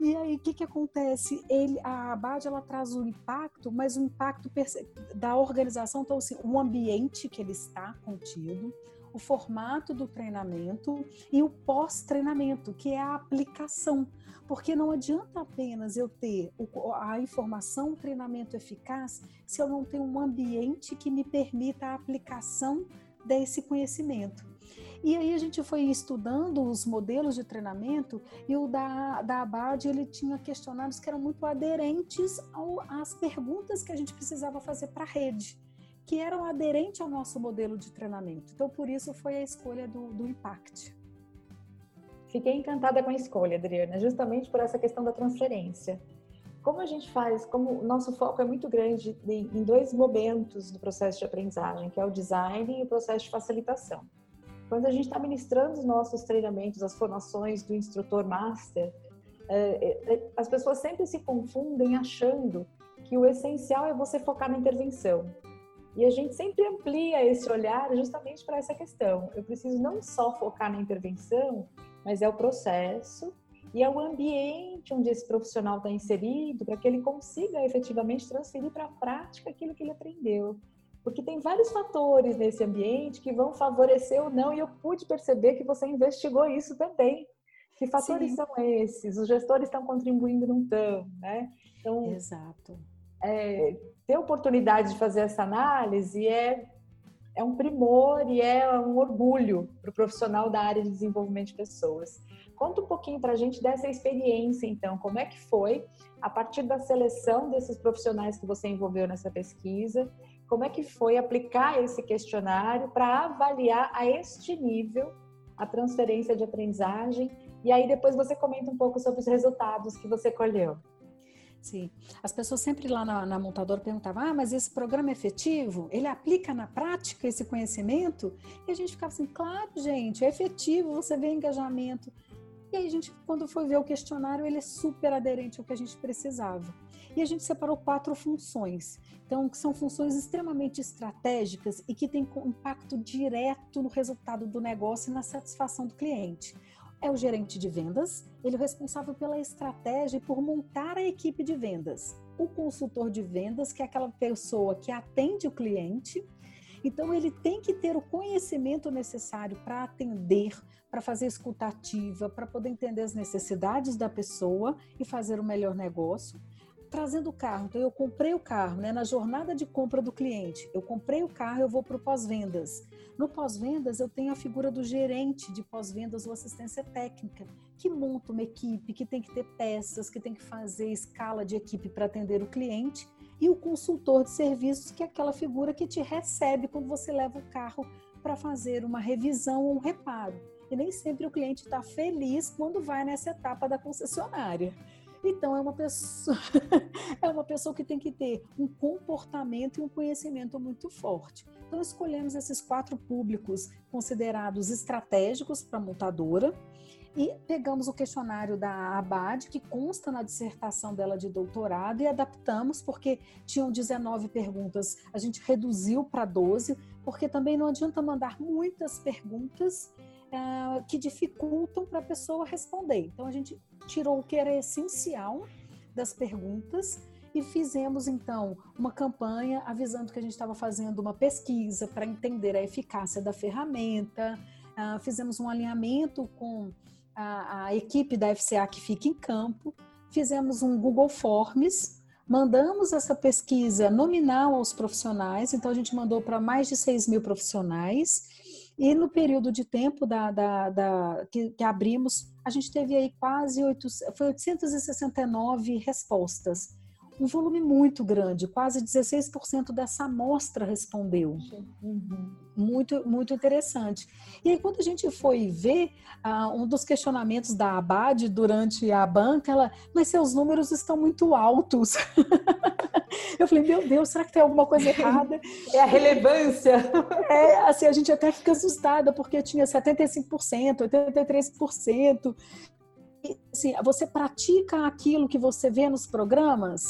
E 0.00 0.16
aí, 0.16 0.36
o 0.36 0.38
que, 0.38 0.54
que 0.54 0.64
acontece? 0.64 1.44
Ele, 1.48 1.78
a 1.84 2.12
Abad 2.12 2.46
ela 2.46 2.62
traz 2.62 2.94
o 2.94 3.06
impacto, 3.06 3.70
mas 3.70 3.98
o 3.98 4.02
impacto 4.02 4.50
da 5.14 5.36
organização, 5.36 6.00
então, 6.00 6.16
assim, 6.16 6.38
o 6.42 6.58
ambiente 6.58 7.28
que 7.28 7.42
ele 7.42 7.52
está 7.52 7.92
contido, 8.02 8.72
o 9.12 9.18
formato 9.18 9.92
do 9.92 10.08
treinamento 10.08 11.04
e 11.30 11.42
o 11.42 11.50
pós-treinamento, 11.50 12.72
que 12.72 12.90
é 12.90 13.00
a 13.00 13.14
aplicação. 13.14 14.06
Porque 14.48 14.74
não 14.74 14.90
adianta 14.90 15.40
apenas 15.40 15.98
eu 15.98 16.08
ter 16.08 16.50
a 16.94 17.20
informação, 17.20 17.92
o 17.92 17.96
treinamento 17.96 18.56
eficaz, 18.56 19.20
se 19.46 19.60
eu 19.60 19.68
não 19.68 19.84
tenho 19.84 20.04
um 20.04 20.18
ambiente 20.18 20.96
que 20.96 21.10
me 21.10 21.24
permita 21.24 21.88
a 21.88 21.94
aplicação 21.94 22.86
desse 23.24 23.62
conhecimento. 23.62 24.49
E 25.02 25.16
aí 25.16 25.34
a 25.34 25.38
gente 25.38 25.62
foi 25.62 25.82
estudando 25.82 26.62
os 26.62 26.84
modelos 26.84 27.34
de 27.34 27.42
treinamento 27.42 28.20
e 28.46 28.54
o 28.56 28.66
da, 28.66 29.22
da 29.22 29.40
Abad, 29.42 29.86
ele 29.86 30.04
tinha 30.04 30.38
questionários 30.38 31.00
que 31.00 31.08
eram 31.08 31.18
muito 31.18 31.44
aderentes 31.46 32.38
ao, 32.52 32.80
às 32.82 33.14
perguntas 33.14 33.82
que 33.82 33.92
a 33.92 33.96
gente 33.96 34.12
precisava 34.12 34.60
fazer 34.60 34.88
para 34.88 35.04
a 35.04 35.06
rede, 35.06 35.58
que 36.04 36.18
eram 36.18 36.44
aderentes 36.44 37.00
ao 37.00 37.08
nosso 37.08 37.40
modelo 37.40 37.78
de 37.78 37.90
treinamento. 37.92 38.52
Então, 38.52 38.68
por 38.68 38.90
isso 38.90 39.14
foi 39.14 39.36
a 39.36 39.42
escolha 39.42 39.88
do, 39.88 40.12
do 40.12 40.26
Impact. 40.26 40.94
Fiquei 42.28 42.52
encantada 42.52 43.02
com 43.02 43.10
a 43.10 43.14
escolha, 43.14 43.56
Adriana, 43.56 43.98
justamente 43.98 44.50
por 44.50 44.60
essa 44.60 44.78
questão 44.78 45.02
da 45.02 45.12
transferência. 45.12 46.00
Como 46.62 46.78
a 46.78 46.86
gente 46.86 47.10
faz, 47.10 47.46
como 47.46 47.80
o 47.80 47.82
nosso 47.82 48.12
foco 48.12 48.42
é 48.42 48.44
muito 48.44 48.68
grande 48.68 49.18
em 49.26 49.64
dois 49.64 49.94
momentos 49.94 50.70
do 50.70 50.78
processo 50.78 51.18
de 51.18 51.24
aprendizagem, 51.24 51.88
que 51.88 51.98
é 51.98 52.04
o 52.04 52.10
design 52.10 52.78
e 52.78 52.82
o 52.82 52.86
processo 52.86 53.24
de 53.24 53.30
facilitação. 53.30 54.06
Quando 54.70 54.86
a 54.86 54.92
gente 54.92 55.06
está 55.06 55.18
ministrando 55.18 55.80
os 55.80 55.84
nossos 55.84 56.22
treinamentos, 56.22 56.80
as 56.80 56.94
formações 56.94 57.64
do 57.64 57.74
instrutor 57.74 58.24
master, 58.24 58.94
é, 59.48 60.14
é, 60.14 60.30
as 60.36 60.48
pessoas 60.48 60.78
sempre 60.78 61.04
se 61.08 61.18
confundem 61.18 61.96
achando 61.96 62.64
que 63.04 63.18
o 63.18 63.26
essencial 63.26 63.84
é 63.84 63.92
você 63.92 64.20
focar 64.20 64.48
na 64.48 64.56
intervenção. 64.56 65.28
E 65.96 66.04
a 66.04 66.10
gente 66.10 66.36
sempre 66.36 66.64
amplia 66.64 67.26
esse 67.26 67.50
olhar 67.50 67.92
justamente 67.96 68.44
para 68.44 68.58
essa 68.58 68.72
questão. 68.72 69.28
Eu 69.34 69.42
preciso 69.42 69.76
não 69.82 70.00
só 70.00 70.36
focar 70.38 70.70
na 70.70 70.80
intervenção, 70.80 71.68
mas 72.04 72.22
é 72.22 72.28
o 72.28 72.32
processo 72.32 73.34
e 73.74 73.82
é 73.82 73.90
o 73.90 73.98
ambiente 73.98 74.94
onde 74.94 75.10
esse 75.10 75.26
profissional 75.26 75.78
está 75.78 75.90
inserido 75.90 76.64
para 76.64 76.76
que 76.76 76.86
ele 76.86 77.00
consiga 77.00 77.64
efetivamente 77.64 78.28
transferir 78.28 78.70
para 78.70 78.84
a 78.84 78.88
prática 78.88 79.50
aquilo 79.50 79.74
que 79.74 79.82
ele 79.82 79.90
aprendeu. 79.90 80.56
Porque 81.02 81.22
tem 81.22 81.40
vários 81.40 81.70
fatores 81.72 82.36
nesse 82.36 82.62
ambiente 82.62 83.20
que 83.20 83.32
vão 83.32 83.52
favorecer 83.52 84.22
ou 84.22 84.30
não, 84.30 84.52
e 84.52 84.58
eu 84.58 84.68
pude 84.82 85.06
perceber 85.06 85.54
que 85.54 85.64
você 85.64 85.86
investigou 85.86 86.46
isso 86.46 86.76
também. 86.76 87.26
Que 87.76 87.86
fatores 87.86 88.30
Sim. 88.30 88.36
são 88.36 88.46
esses? 88.58 89.16
Os 89.16 89.26
gestores 89.26 89.64
estão 89.64 89.86
contribuindo, 89.86 90.46
não 90.46 90.60
estão, 90.60 91.08
né? 91.18 91.50
Então, 91.78 92.12
Exato. 92.12 92.78
É, 93.22 93.76
ter 94.06 94.18
oportunidade 94.18 94.92
de 94.92 94.98
fazer 94.98 95.20
essa 95.20 95.42
análise 95.42 96.26
é, 96.26 96.68
é 97.34 97.42
um 97.42 97.56
primor 97.56 98.30
e 98.30 98.40
é 98.40 98.78
um 98.78 98.98
orgulho 98.98 99.68
para 99.80 99.90
o 99.90 99.94
profissional 99.94 100.50
da 100.50 100.60
área 100.60 100.82
de 100.82 100.90
desenvolvimento 100.90 101.48
de 101.48 101.54
pessoas. 101.54 102.22
Conta 102.54 102.82
um 102.82 102.86
pouquinho 102.86 103.18
para 103.18 103.32
a 103.32 103.36
gente 103.36 103.62
dessa 103.62 103.88
experiência, 103.88 104.66
então, 104.66 104.98
como 104.98 105.18
é 105.18 105.24
que 105.24 105.38
foi 105.38 105.86
a 106.20 106.28
partir 106.28 106.62
da 106.62 106.78
seleção 106.78 107.48
desses 107.48 107.78
profissionais 107.78 108.36
que 108.36 108.44
você 108.44 108.68
envolveu 108.68 109.08
nessa 109.08 109.30
pesquisa 109.30 110.12
como 110.50 110.64
é 110.64 110.68
que 110.68 110.82
foi 110.82 111.16
aplicar 111.16 111.80
esse 111.80 112.02
questionário 112.02 112.88
para 112.88 113.26
avaliar 113.26 113.88
a 113.94 114.04
este 114.04 114.56
nível 114.56 115.14
a 115.56 115.64
transferência 115.64 116.34
de 116.34 116.42
aprendizagem? 116.42 117.30
E 117.62 117.70
aí 117.70 117.86
depois 117.86 118.16
você 118.16 118.34
comenta 118.34 118.68
um 118.68 118.76
pouco 118.76 118.98
sobre 118.98 119.20
os 119.20 119.28
resultados 119.28 119.96
que 119.96 120.08
você 120.08 120.28
colheu. 120.28 120.76
Sim, 121.62 121.88
as 122.20 122.32
pessoas 122.32 122.62
sempre 122.62 122.88
lá 122.88 123.04
na, 123.04 123.24
na, 123.24 123.38
montadora 123.38 123.80
perguntavam: 123.80 124.24
ah, 124.24 124.34
mas 124.34 124.52
esse 124.52 124.70
programa 124.70 125.10
é 125.10 125.12
efetivo? 125.12 125.88
Ele 125.92 126.08
aplica 126.08 126.52
na 126.52 126.66
prática 126.66 127.28
esse 127.28 127.44
conhecimento? 127.44 128.34
E 128.66 128.72
a 128.72 128.74
gente 128.74 128.92
ficava 128.92 129.12
assim: 129.12 129.26
claro, 129.26 129.70
gente, 129.76 130.24
é 130.24 130.28
efetivo, 130.28 130.94
você 130.94 131.16
vê 131.16 131.32
engajamento. 131.32 132.10
E 132.72 132.76
aí 132.76 132.86
a 132.86 132.90
gente, 132.90 133.12
quando 133.26 133.46
foi 133.46 133.66
ver 133.66 133.76
o 133.76 133.84
questionário, 133.84 134.46
ele 134.46 134.56
é 134.56 134.62
super 134.62 135.12
aderente 135.12 135.60
ao 135.60 135.64
que 135.64 135.72
a 135.72 135.76
gente 135.76 135.96
precisava. 135.96 136.74
E 137.16 137.20
a 137.20 137.24
gente 137.26 137.42
separou 137.42 137.76
quatro 137.76 138.14
funções. 138.14 138.98
Então, 139.30 139.48
que 139.48 139.56
são 139.56 139.72
funções 139.72 140.16
extremamente 140.16 140.80
estratégicas 140.80 141.84
e 141.86 141.94
que 141.94 142.08
têm 142.08 142.28
impacto 142.44 142.98
direto 142.98 143.80
no 143.80 143.88
resultado 143.88 144.44
do 144.44 144.60
negócio 144.60 145.08
e 145.08 145.14
na 145.14 145.22
satisfação 145.22 145.86
do 145.86 145.94
cliente. 145.94 146.56
é 147.00 147.08
o 147.08 147.16
gerente 147.16 147.56
de 147.56 147.68
vendas, 147.68 148.28
ele 148.42 148.56
é 148.56 148.58
responsável 148.58 149.14
pela 149.14 149.38
estratégia 149.38 150.16
e 150.16 150.20
por 150.20 150.42
montar 150.42 150.98
a 150.98 151.02
equipe 151.02 151.44
de 151.44 151.54
vendas. 151.54 152.20
O 152.36 152.48
consultor 152.48 153.08
de 153.08 153.22
vendas, 153.22 153.72
que 153.72 153.82
é 153.82 153.84
aquela 153.84 154.10
pessoa 154.10 154.74
que 154.74 154.90
atende 154.90 155.46
o 155.46 155.52
cliente, 155.52 156.26
então 156.82 157.14
ele 157.14 157.30
tem 157.30 157.60
que 157.60 157.72
ter 157.72 157.96
o 157.96 158.02
conhecimento 158.02 158.90
necessário 158.90 159.56
para 159.64 159.84
atender, 159.84 160.60
para 160.90 161.00
fazer 161.00 161.26
escutativa, 161.26 162.28
para 162.28 162.48
poder 162.48 162.70
entender 162.70 163.02
as 163.02 163.14
necessidades 163.14 163.96
da 163.96 164.08
pessoa 164.08 164.76
e 164.98 165.04
fazer 165.04 165.38
o 165.38 165.44
melhor 165.44 165.74
negócio 165.76 166.40
trazendo 166.90 167.30
o 167.30 167.32
carro. 167.32 167.66
Então, 167.66 167.80
eu 167.80 167.90
comprei 167.90 168.34
o 168.34 168.38
carro, 168.38 168.80
né? 168.80 168.92
Na 168.92 169.04
jornada 169.04 169.54
de 169.54 169.64
compra 169.64 170.02
do 170.02 170.12
cliente, 170.12 170.68
eu 170.74 170.82
comprei 170.82 171.22
o 171.22 171.28
carro, 171.28 171.62
eu 171.62 171.68
vou 171.68 171.82
para 171.82 171.96
o 171.96 172.00
pós-vendas. 172.00 172.86
No 173.16 173.28
pós-vendas, 173.28 174.00
eu 174.00 174.08
tenho 174.08 174.32
a 174.32 174.36
figura 174.36 174.70
do 174.70 174.82
gerente 174.82 175.52
de 175.52 175.62
pós-vendas 175.62 176.26
ou 176.26 176.32
assistência 176.32 176.82
técnica, 176.82 177.46
que 177.78 177.88
monta 177.88 178.32
uma 178.32 178.42
equipe, 178.42 178.92
que 178.92 179.06
tem 179.06 179.22
que 179.22 179.32
ter 179.32 179.44
peças, 179.56 180.10
que 180.10 180.18
tem 180.18 180.34
que 180.34 180.42
fazer 180.42 180.90
escala 180.90 181.44
de 181.44 181.56
equipe 181.56 181.88
para 181.88 182.06
atender 182.06 182.42
o 182.42 182.46
cliente, 182.46 183.08
e 183.40 183.48
o 183.48 183.56
consultor 183.56 184.24
de 184.24 184.30
serviços, 184.30 184.90
que 184.90 185.02
é 185.02 185.06
aquela 185.06 185.32
figura 185.32 185.72
que 185.72 185.86
te 185.86 186.02
recebe 186.02 186.68
quando 186.68 186.88
você 186.88 187.10
leva 187.10 187.38
o 187.38 187.50
carro 187.50 187.86
para 188.22 188.36
fazer 188.36 188.84
uma 188.84 189.00
revisão 189.00 189.64
ou 189.64 189.76
um 189.76 189.78
reparo. 189.78 190.38
E 190.70 190.76
nem 190.76 190.92
sempre 190.92 191.26
o 191.26 191.30
cliente 191.30 191.64
está 191.64 191.82
feliz 191.82 192.50
quando 192.50 192.80
vai 192.80 193.04
nessa 193.04 193.30
etapa 193.30 193.68
da 193.68 193.78
concessionária. 193.78 194.72
Então 195.22 195.56
é 195.56 195.60
uma 195.60 195.72
pessoa 195.72 196.36
é 197.20 197.28
uma 197.28 197.44
pessoa 197.44 197.74
que 197.74 197.84
tem 197.84 197.98
que 197.98 198.10
ter 198.10 198.42
um 198.58 198.66
comportamento 198.66 199.80
e 199.80 199.82
um 199.82 199.88
conhecimento 199.88 200.58
muito 200.58 200.88
forte. 200.88 201.46
Então 201.66 201.80
escolhemos 201.80 202.34
esses 202.34 202.60
quatro 202.60 202.96
públicos 202.96 203.70
considerados 203.90 204.70
estratégicos 204.70 205.62
para 205.62 205.78
a 205.78 205.82
montadora 205.82 206.54
e 207.16 207.34
pegamos 207.46 207.88
o 207.88 207.92
questionário 207.92 208.56
da 208.56 208.96
Abad, 208.96 209.48
que 209.48 209.58
consta 209.58 210.12
na 210.12 210.22
dissertação 210.22 210.94
dela 210.94 211.18
de 211.18 211.28
doutorado, 211.28 212.02
e 212.02 212.06
adaptamos, 212.06 212.80
porque 212.80 213.18
tinham 213.44 213.70
19 213.70 214.28
perguntas, 214.28 214.96
a 215.12 215.18
gente 215.18 215.42
reduziu 215.44 216.04
para 216.04 216.24
12, 216.24 216.78
porque 217.04 217.28
também 217.28 217.56
não 217.56 217.66
adianta 217.66 218.00
mandar 218.00 218.40
muitas 218.40 219.00
perguntas 219.00 219.92
uh, 220.32 220.84
que 220.86 220.98
dificultam 220.98 221.86
para 221.86 221.98
a 221.98 222.02
pessoa 222.02 222.44
responder. 222.44 223.06
Então 223.06 223.26
a 223.26 223.30
gente 223.30 223.60
tirou 223.86 224.18
o 224.18 224.22
que 224.22 224.36
era 224.36 224.54
essencial 224.54 225.46
das 225.94 226.12
perguntas 226.12 227.00
e 227.34 227.42
fizemos 227.42 228.08
então 228.08 228.56
uma 228.78 228.90
campanha 228.90 229.62
avisando 229.66 230.12
que 230.12 230.18
a 230.18 230.22
gente 230.22 230.32
estava 230.32 230.54
fazendo 230.54 230.98
uma 230.98 231.14
pesquisa 231.14 231.86
para 231.86 232.04
entender 232.04 232.56
a 232.56 232.62
eficácia 232.62 233.22
da 233.22 233.32
ferramenta. 233.32 234.38
Uh, 234.72 234.98
fizemos 235.00 235.38
um 235.38 235.48
alinhamento 235.48 236.28
com 236.36 236.72
a, 237.14 237.66
a, 237.66 237.74
equipe 237.74 238.16
da 238.16 238.34
FCA 238.34 238.66
que 238.66 238.80
fica 238.80 239.08
em 239.08 239.14
campo. 239.14 239.74
Fizemos 240.10 240.62
um 240.62 240.76
Google 240.80 241.08
Forms, 241.08 242.02
mandamos 242.26 242.92
essa 242.92 243.14
pesquisa 243.14 243.90
nominal 243.90 244.54
aos 244.54 244.72
profissionais, 244.72 245.54
então 245.54 245.70
a 245.70 245.74
gente 245.74 245.94
mandou 245.94 246.20
para 246.20 246.40
mais 246.40 246.68
de 246.68 246.76
6 246.76 247.06
mil 247.06 247.20
profissionais 247.20 248.29
e 248.80 248.94
no 248.94 249.10
período 249.10 249.52
de 249.52 249.62
tempo 249.62 250.06
da, 250.06 250.30
da, 250.30 250.70
da 250.70 251.26
que, 251.30 251.50
que, 251.50 251.62
abrimos, 251.62 252.32
a 252.42 252.48
gente 252.48 252.72
teve 252.72 252.96
aí 252.96 253.12
quase 253.20 253.62
8, 253.62 253.86
foi 254.16 254.28
869 254.28 255.76
respostas. 255.76 256.74
Um 257.20 257.26
volume 257.26 257.60
muito 257.60 258.02
grande, 258.02 258.48
quase 258.48 258.82
16% 258.82 259.70
dessa 259.74 260.04
amostra 260.04 260.64
respondeu. 260.64 261.36
Uhum. 261.82 262.34
Muito, 262.56 263.06
muito 263.06 263.34
interessante. 263.34 264.08
E 264.42 264.48
aí, 264.48 264.58
quando 264.58 264.80
a 264.80 264.82
gente 264.82 265.10
foi 265.10 265.50
ver 265.50 265.92
uh, 266.24 266.48
um 266.54 266.66
dos 266.66 266.82
questionamentos 266.82 267.54
da 267.54 267.76
Abad 267.76 268.26
durante 268.30 268.90
a 268.90 269.06
banca, 269.06 269.52
ela, 269.52 269.70
mas 269.94 270.08
seus 270.08 270.32
números 270.32 270.72
estão 270.72 270.96
muito 270.96 271.34
altos. 271.34 271.96
Eu 273.38 273.48
falei, 273.48 273.64
meu 273.64 273.86
Deus, 273.86 274.08
será 274.08 274.24
que 274.24 274.32
tem 274.32 274.42
alguma 274.42 274.66
coisa 274.66 274.88
errada? 274.88 275.40
É 275.72 275.80
a 275.80 275.86
relevância. 275.86 276.90
É, 277.28 277.56
assim, 277.68 277.86
a 277.86 277.92
gente 277.92 278.10
até 278.10 278.30
fica 278.32 278.52
assustada, 278.52 279.12
porque 279.12 279.42
tinha 279.42 279.64
75%, 279.64 280.88
83%. 280.88 282.34
E, 283.24 283.36
assim, 283.52 283.74
você 283.84 284.06
pratica 284.06 284.86
aquilo 284.86 285.28
que 285.28 285.38
você 285.38 285.70
vê 285.70 285.88
nos 285.88 286.06
programas? 286.06 286.82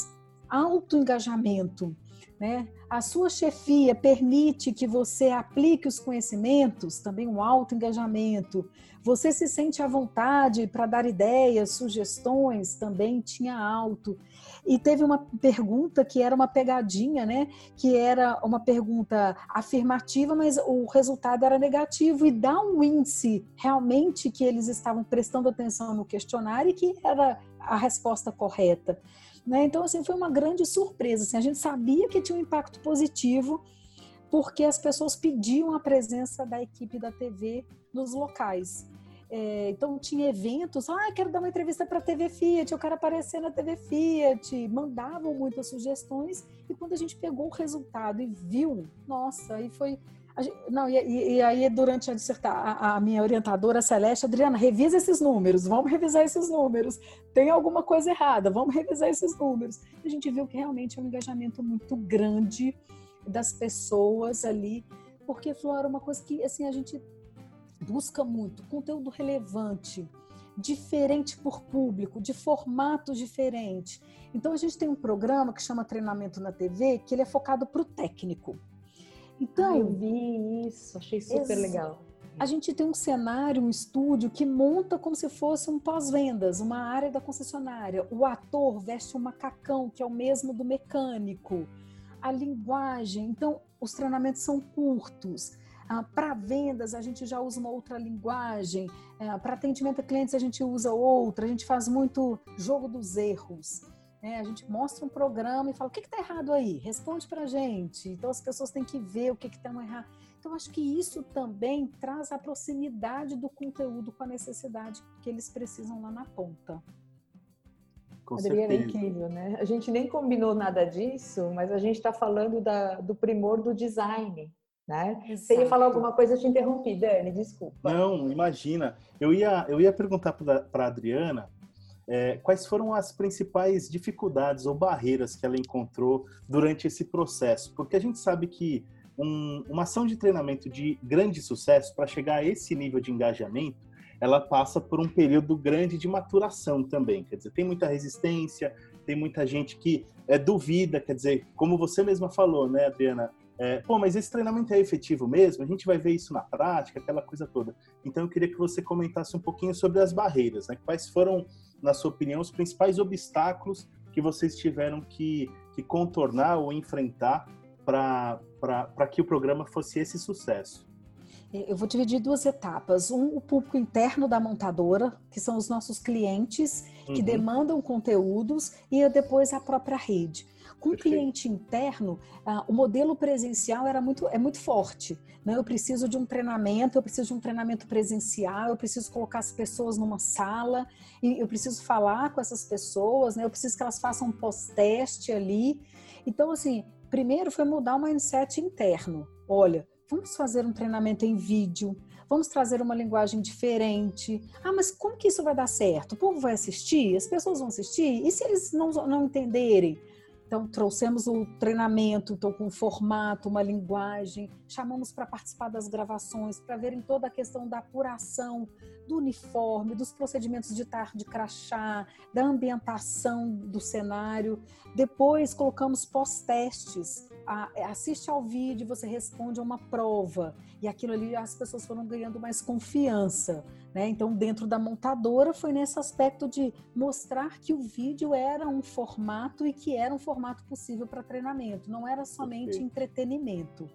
Alto 0.49 0.97
engajamento, 0.97 1.95
né? 2.39 2.67
A 2.91 2.99
sua 2.99 3.29
chefia 3.29 3.95
permite 3.95 4.73
que 4.73 4.85
você 4.85 5.29
aplique 5.29 5.87
os 5.87 5.97
conhecimentos, 5.97 6.99
também 6.99 7.25
um 7.25 7.41
alto 7.41 7.73
engajamento. 7.73 8.69
Você 9.01 9.31
se 9.31 9.47
sente 9.47 9.81
à 9.81 9.87
vontade 9.87 10.67
para 10.67 10.85
dar 10.85 11.05
ideias, 11.05 11.71
sugestões, 11.71 12.75
também 12.75 13.21
tinha 13.21 13.57
alto. 13.57 14.19
E 14.67 14.77
teve 14.77 15.05
uma 15.05 15.19
pergunta 15.39 16.03
que 16.03 16.21
era 16.21 16.35
uma 16.35 16.49
pegadinha, 16.49 17.25
né? 17.25 17.47
Que 17.77 17.95
era 17.95 18.37
uma 18.43 18.59
pergunta 18.59 19.37
afirmativa, 19.47 20.35
mas 20.35 20.57
o 20.57 20.85
resultado 20.87 21.45
era 21.45 21.57
negativo 21.57 22.25
e 22.25 22.31
dá 22.31 22.59
um 22.59 22.83
índice 22.83 23.45
realmente 23.55 24.29
que 24.29 24.43
eles 24.43 24.67
estavam 24.67 25.01
prestando 25.01 25.47
atenção 25.47 25.95
no 25.95 26.03
questionário 26.03 26.71
e 26.71 26.73
que 26.73 26.93
era 27.05 27.39
a 27.57 27.77
resposta 27.77 28.33
correta. 28.33 28.99
Né? 29.45 29.65
Então, 29.65 29.83
assim, 29.83 30.03
foi 30.03 30.15
uma 30.15 30.29
grande 30.29 30.65
surpresa. 30.65 31.23
Assim, 31.23 31.37
a 31.37 31.41
gente 31.41 31.57
sabia 31.57 32.07
que 32.07 32.21
tinha 32.21 32.37
um 32.37 32.41
impacto 32.41 32.79
positivo, 32.81 33.63
porque 34.29 34.63
as 34.63 34.77
pessoas 34.77 35.15
pediam 35.15 35.73
a 35.73 35.79
presença 35.79 36.45
da 36.45 36.61
equipe 36.61 36.99
da 36.99 37.11
TV 37.11 37.65
nos 37.93 38.13
locais. 38.13 38.89
É, 39.33 39.69
então 39.69 39.97
tinha 39.97 40.27
eventos, 40.27 40.89
ah, 40.89 41.09
quero 41.15 41.31
dar 41.31 41.39
uma 41.39 41.47
entrevista 41.47 41.85
para 41.85 41.99
a 41.99 42.01
TV 42.01 42.27
Fiat, 42.27 42.69
eu 42.69 42.77
quero 42.77 42.95
aparecer 42.95 43.39
na 43.39 43.49
TV 43.49 43.77
Fiat, 43.77 44.67
mandavam 44.67 45.33
muitas 45.33 45.69
sugestões 45.69 46.45
e 46.69 46.75
quando 46.75 46.91
a 46.91 46.97
gente 46.97 47.15
pegou 47.15 47.47
o 47.47 47.49
resultado 47.49 48.21
e 48.21 48.25
viu, 48.25 48.89
nossa, 49.07 49.55
aí 49.55 49.69
foi 49.69 49.97
Não, 50.69 50.89
e, 50.89 51.35
e, 51.35 51.41
aí 51.41 51.69
durante 51.69 52.09
a 52.09 52.13
dissertar, 52.13 52.55
a, 52.55 52.95
a, 52.95 52.99
minha 53.01 53.21
orientadora 53.21 53.81
Celeste, 53.81 54.25
Adriana, 54.25 54.57
revisa 54.57 54.97
esses 54.97 55.19
números, 55.19 55.65
vamos 55.65 55.91
revisar 55.91 56.23
esses 56.23 56.49
números. 56.49 56.99
Tem 57.33 57.49
alguma 57.49 57.83
coisa 57.83 58.11
errada, 58.11 58.49
vamos 58.49 58.73
revisar 58.73 59.09
esses 59.09 59.37
números. 59.37 59.81
A 60.03 60.07
gente 60.07 60.29
viu 60.31 60.47
que 60.47 60.57
realmente 60.57 60.97
é 60.97 61.01
um 61.01 61.05
engajamento 61.05 61.61
muito 61.61 61.95
grande 61.95 62.75
das 63.27 63.53
pessoas 63.53 64.45
ali, 64.45 64.85
porque 65.25 65.53
Flora, 65.53 65.87
uma 65.87 65.99
coisa 65.99 66.23
que 66.23 66.43
assim 66.43 66.65
a 66.65 66.71
gente 66.71 67.01
busca 67.81 68.23
muito, 68.23 68.63
conteúdo 68.63 69.09
relevante, 69.09 70.09
diferente 70.57 71.37
por 71.37 71.61
público, 71.61 72.21
de 72.21 72.33
formatos 72.33 73.17
diferentes. 73.17 74.01
Então 74.33 74.53
a 74.53 74.57
gente 74.57 74.77
tem 74.77 74.87
um 74.87 74.95
programa 74.95 75.53
que 75.53 75.61
chama 75.61 75.83
Treinamento 75.83 76.39
na 76.39 76.51
TV, 76.51 76.99
que 76.99 77.13
ele 77.15 77.21
é 77.21 77.25
focado 77.25 77.65
para 77.65 77.81
o 77.81 77.85
técnico. 77.85 78.59
Então, 79.41 79.73
ah, 79.73 79.77
eu 79.79 79.91
vi 79.91 80.67
isso, 80.67 80.95
achei 80.99 81.19
super 81.19 81.55
legal. 81.55 81.99
A 82.39 82.45
gente 82.45 82.73
tem 82.75 82.85
um 82.85 82.93
cenário, 82.93 83.63
um 83.63 83.69
estúdio 83.69 84.29
que 84.29 84.45
monta 84.45 84.99
como 84.99 85.15
se 85.15 85.27
fosse 85.29 85.67
um 85.67 85.79
pós-vendas, 85.79 86.59
uma 86.59 86.77
área 86.77 87.09
da 87.09 87.19
concessionária. 87.19 88.07
O 88.11 88.23
ator 88.23 88.79
veste 88.79 89.17
um 89.17 89.19
macacão, 89.19 89.89
que 89.89 90.03
é 90.03 90.05
o 90.05 90.11
mesmo 90.11 90.53
do 90.53 90.63
mecânico. 90.63 91.67
A 92.21 92.31
linguagem, 92.31 93.25
então, 93.25 93.61
os 93.79 93.93
treinamentos 93.93 94.43
são 94.43 94.59
curtos. 94.59 95.57
Ah, 95.89 96.03
para 96.03 96.35
vendas, 96.35 96.93
a 96.93 97.01
gente 97.01 97.25
já 97.25 97.41
usa 97.41 97.59
uma 97.59 97.69
outra 97.69 97.97
linguagem. 97.97 98.87
É, 99.19 99.35
para 99.39 99.55
atendimento 99.55 100.01
a 100.01 100.03
clientes, 100.03 100.35
a 100.35 100.39
gente 100.39 100.63
usa 100.63 100.93
outra. 100.93 101.45
A 101.45 101.47
gente 101.47 101.65
faz 101.65 101.87
muito 101.87 102.39
jogo 102.57 102.87
dos 102.87 103.17
erros. 103.17 103.81
Né? 104.21 104.39
A 104.39 104.43
gente 104.43 104.69
mostra 104.69 105.05
um 105.05 105.09
programa 105.09 105.71
e 105.71 105.73
fala: 105.73 105.89
o 105.89 105.91
que 105.91 105.99
está 105.99 106.19
errado 106.19 106.53
aí? 106.53 106.77
Responde 106.77 107.27
para 107.27 107.41
a 107.41 107.45
gente. 107.45 108.09
Então, 108.09 108.29
as 108.29 108.41
pessoas 108.41 108.71
têm 108.71 108.83
que 108.83 108.99
ver 108.99 109.31
o 109.31 109.35
que 109.35 109.47
está 109.47 109.69
errado. 109.69 110.07
Então, 110.39 110.53
acho 110.53 110.71
que 110.71 110.81
isso 110.81 111.23
também 111.23 111.87
traz 111.99 112.31
a 112.31 112.37
proximidade 112.37 113.35
do 113.35 113.49
conteúdo 113.49 114.11
com 114.11 114.23
a 114.23 114.27
necessidade 114.27 115.03
que 115.21 115.29
eles 115.29 115.49
precisam 115.49 116.01
lá 116.01 116.11
na 116.11 116.25
ponta. 116.25 116.81
Com 118.25 118.35
Adriana, 118.35 118.73
é 118.73 118.77
incrível, 118.77 119.29
né? 119.29 119.57
A 119.59 119.65
gente 119.65 119.91
nem 119.91 120.07
combinou 120.07 120.55
nada 120.55 120.85
disso, 120.85 121.51
mas 121.53 121.71
a 121.71 121.77
gente 121.77 121.97
está 121.97 122.13
falando 122.13 122.61
da, 122.61 123.01
do 123.01 123.13
primor 123.13 123.61
do 123.61 123.73
design 123.73 124.51
né? 124.91 125.23
Você 125.29 125.55
ia 125.57 125.65
falar 125.67 125.85
alguma 125.85 126.11
coisa, 126.11 126.33
eu 126.33 126.39
te 126.39 126.45
interrompi, 126.45 126.95
Dani, 126.95 127.31
desculpa. 127.31 127.93
Não, 127.93 128.29
imagina. 128.29 128.97
Eu 129.19 129.33
ia, 129.33 129.65
eu 129.69 129.79
ia 129.79 129.93
perguntar 129.93 130.33
para 130.33 130.65
a 130.73 130.87
Adriana 130.87 131.49
é, 132.07 132.37
quais 132.37 132.65
foram 132.65 132.93
as 132.93 133.11
principais 133.11 133.89
dificuldades 133.89 134.65
ou 134.65 134.75
barreiras 134.75 135.35
que 135.35 135.45
ela 135.45 135.55
encontrou 135.55 136.25
durante 136.47 136.87
esse 136.87 137.05
processo, 137.05 137.73
porque 137.75 137.95
a 137.95 137.99
gente 137.99 138.19
sabe 138.19 138.47
que 138.47 138.85
um, 139.17 139.63
uma 139.69 139.83
ação 139.83 140.05
de 140.05 140.15
treinamento 140.15 140.69
de 140.69 140.97
grande 141.03 141.41
sucesso, 141.41 141.95
para 141.95 142.07
chegar 142.07 142.35
a 142.35 142.43
esse 142.43 142.75
nível 142.75 142.99
de 142.99 143.11
engajamento, 143.11 143.89
ela 144.19 144.39
passa 144.39 144.79
por 144.79 144.99
um 144.99 145.07
período 145.07 145.57
grande 145.57 145.97
de 145.97 146.07
maturação 146.07 146.83
também. 146.83 147.23
Quer 147.23 147.37
dizer, 147.37 147.51
tem 147.51 147.65
muita 147.65 147.87
resistência, 147.87 148.73
tem 149.05 149.15
muita 149.15 149.45
gente 149.47 149.77
que 149.77 150.05
é, 150.27 150.37
duvida, 150.37 150.99
quer 150.99 151.15
dizer, 151.15 151.47
como 151.55 151.77
você 151.77 152.03
mesma 152.03 152.29
falou, 152.29 152.69
né, 152.69 152.85
Adriana? 152.85 153.31
é, 153.61 153.77
pô, 153.77 153.99
mas 153.99 154.15
esse 154.15 154.31
treinamento 154.31 154.73
é 154.73 154.79
efetivo 154.79 155.27
mesmo? 155.27 155.63
A 155.63 155.67
gente 155.67 155.85
vai 155.85 155.95
ver 155.95 156.09
isso 156.13 156.33
na 156.33 156.41
prática, 156.41 156.99
aquela 156.99 157.21
coisa 157.21 157.45
toda. 157.45 157.75
Então 158.03 158.23
eu 158.23 158.29
queria 158.29 158.47
que 158.47 158.57
você 158.57 158.81
comentasse 158.81 159.37
um 159.37 159.39
pouquinho 159.39 159.75
sobre 159.75 159.99
as 159.99 160.11
barreiras, 160.11 160.67
né? 160.67 160.79
Quais 160.83 161.07
foram, 161.09 161.45
na 161.81 161.93
sua 161.93 162.11
opinião, 162.11 162.39
os 162.39 162.51
principais 162.51 162.99
obstáculos 162.99 163.87
que 164.11 164.21
vocês 164.21 164.55
tiveram 164.55 165.01
que, 165.01 165.49
que 165.73 165.81
contornar 165.81 166.57
ou 166.57 166.71
enfrentar 166.71 167.47
para 167.85 169.07
que 169.09 169.21
o 169.21 169.25
programa 169.25 169.65
fosse 169.65 169.99
esse 169.99 170.19
sucesso? 170.19 170.89
Eu 171.53 171.75
vou 171.75 171.87
dividir 171.87 172.21
duas 172.21 172.45
etapas. 172.45 173.11
Um, 173.11 173.35
o 173.35 173.41
público 173.41 173.77
interno 173.77 174.27
da 174.27 174.39
montadora, 174.39 175.13
que 175.29 175.39
são 175.39 175.57
os 175.57 175.67
nossos 175.67 175.99
clientes 175.99 176.85
que 177.05 177.19
uhum. 177.19 177.25
demandam 177.25 177.81
conteúdos, 177.81 178.73
e 178.89 179.07
depois 179.09 179.51
a 179.51 179.59
própria 179.59 179.97
rede. 179.97 180.45
Com 180.81 180.89
o 180.89 180.97
cliente 180.97 181.47
interno, 181.47 182.19
uh, 182.43 182.63
o 182.67 182.73
modelo 182.73 183.15
presencial 183.15 183.85
era 183.85 184.01
muito, 184.01 184.27
é 184.27 184.39
muito 184.39 184.59
forte. 184.59 185.15
Né? 185.45 185.55
Eu 185.55 185.63
preciso 185.63 186.09
de 186.09 186.17
um 186.17 186.25
treinamento, 186.25 186.97
eu 186.97 187.03
preciso 187.03 187.27
de 187.27 187.33
um 187.35 187.39
treinamento 187.39 187.85
presencial, 187.85 188.69
eu 188.69 188.75
preciso 188.75 189.11
colocar 189.11 189.37
as 189.37 189.51
pessoas 189.51 189.95
numa 189.99 190.17
sala, 190.17 190.87
e 191.21 191.39
eu 191.39 191.47
preciso 191.47 191.83
falar 191.83 192.33
com 192.33 192.41
essas 192.41 192.65
pessoas, 192.65 193.35
né? 193.35 193.45
eu 193.45 193.49
preciso 193.49 193.77
que 193.77 193.83
elas 193.83 193.99
façam 193.99 194.29
um 194.29 194.31
pós-teste 194.31 195.31
ali. 195.31 195.79
Então, 196.25 196.49
assim, 196.49 196.83
primeiro 197.11 197.51
foi 197.51 197.63
mudar 197.63 197.95
o 197.95 198.01
mindset 198.01 198.59
interno. 198.59 199.27
Olha, 199.47 199.87
vamos 200.09 200.35
fazer 200.35 200.65
um 200.65 200.73
treinamento 200.73 201.25
em 201.25 201.35
vídeo, 201.35 201.95
vamos 202.27 202.47
trazer 202.47 202.81
uma 202.81 202.95
linguagem 202.95 203.39
diferente. 203.39 204.41
Ah, 204.63 204.73
mas 204.73 204.89
como 204.89 205.15
que 205.15 205.27
isso 205.27 205.43
vai 205.43 205.53
dar 205.53 205.67
certo? 205.67 206.13
O 206.13 206.17
povo 206.17 206.39
vai 206.39 206.53
assistir? 206.53 207.15
As 207.15 207.27
pessoas 207.27 207.59
vão 207.59 207.67
assistir? 207.67 208.25
E 208.25 208.31
se 208.31 208.43
eles 208.43 208.71
não, 208.73 208.89
não 208.89 209.25
entenderem? 209.25 210.01
Então, 210.51 210.67
trouxemos 210.67 211.27
o 211.27 211.45
treinamento, 211.59 212.33
então, 212.33 212.51
com 212.51 212.65
um 212.65 212.69
formato, 212.69 213.47
uma 213.47 213.63
linguagem, 213.63 214.51
chamamos 214.67 215.09
para 215.09 215.25
participar 215.25 215.69
das 215.69 215.87
gravações, 215.87 216.59
para 216.59 216.75
verem 216.75 217.01
toda 217.01 217.27
a 217.27 217.29
questão 217.29 217.65
da 217.65 217.77
apuração 217.77 218.67
do 219.07 219.15
uniforme, 219.15 219.95
dos 219.95 220.11
procedimentos 220.11 220.75
de 220.75 220.83
tar 220.83 221.15
de 221.15 221.23
crachá, 221.23 222.05
da 222.33 222.43
ambientação 222.43 223.49
do 223.49 223.79
cenário. 223.79 224.61
Depois, 224.93 225.53
colocamos 225.53 226.03
pós-testes. 226.03 227.29
Assiste 227.89 228.29
ao 228.29 228.43
vídeo, 228.43 228.85
você 228.85 229.07
responde 229.07 229.57
a 229.57 229.63
uma 229.63 229.77
prova. 229.77 230.53
E 230.81 230.87
aquilo 230.87 231.13
ali, 231.13 231.33
as 231.33 231.55
pessoas 231.55 231.85
foram 231.85 232.05
ganhando 232.05 232.41
mais 232.41 232.61
confiança. 232.61 233.63
Né? 233.93 234.07
Então, 234.07 234.33
dentro 234.33 234.65
da 234.65 234.79
montadora, 234.79 235.53
foi 235.53 235.73
nesse 235.73 235.99
aspecto 235.99 236.47
de 236.47 236.73
mostrar 236.95 237.59
que 237.59 237.73
o 237.73 237.81
vídeo 237.81 238.33
era 238.33 238.67
um 238.67 238.81
formato 238.81 239.67
e 239.67 239.73
que 239.73 239.95
era 239.95 240.13
um 240.13 240.19
formato 240.19 240.63
possível 240.63 241.05
para 241.05 241.21
treinamento, 241.21 241.91
não 241.91 242.07
era 242.07 242.23
somente 242.23 242.75
okay. 242.75 242.83
entretenimento. 242.83 243.89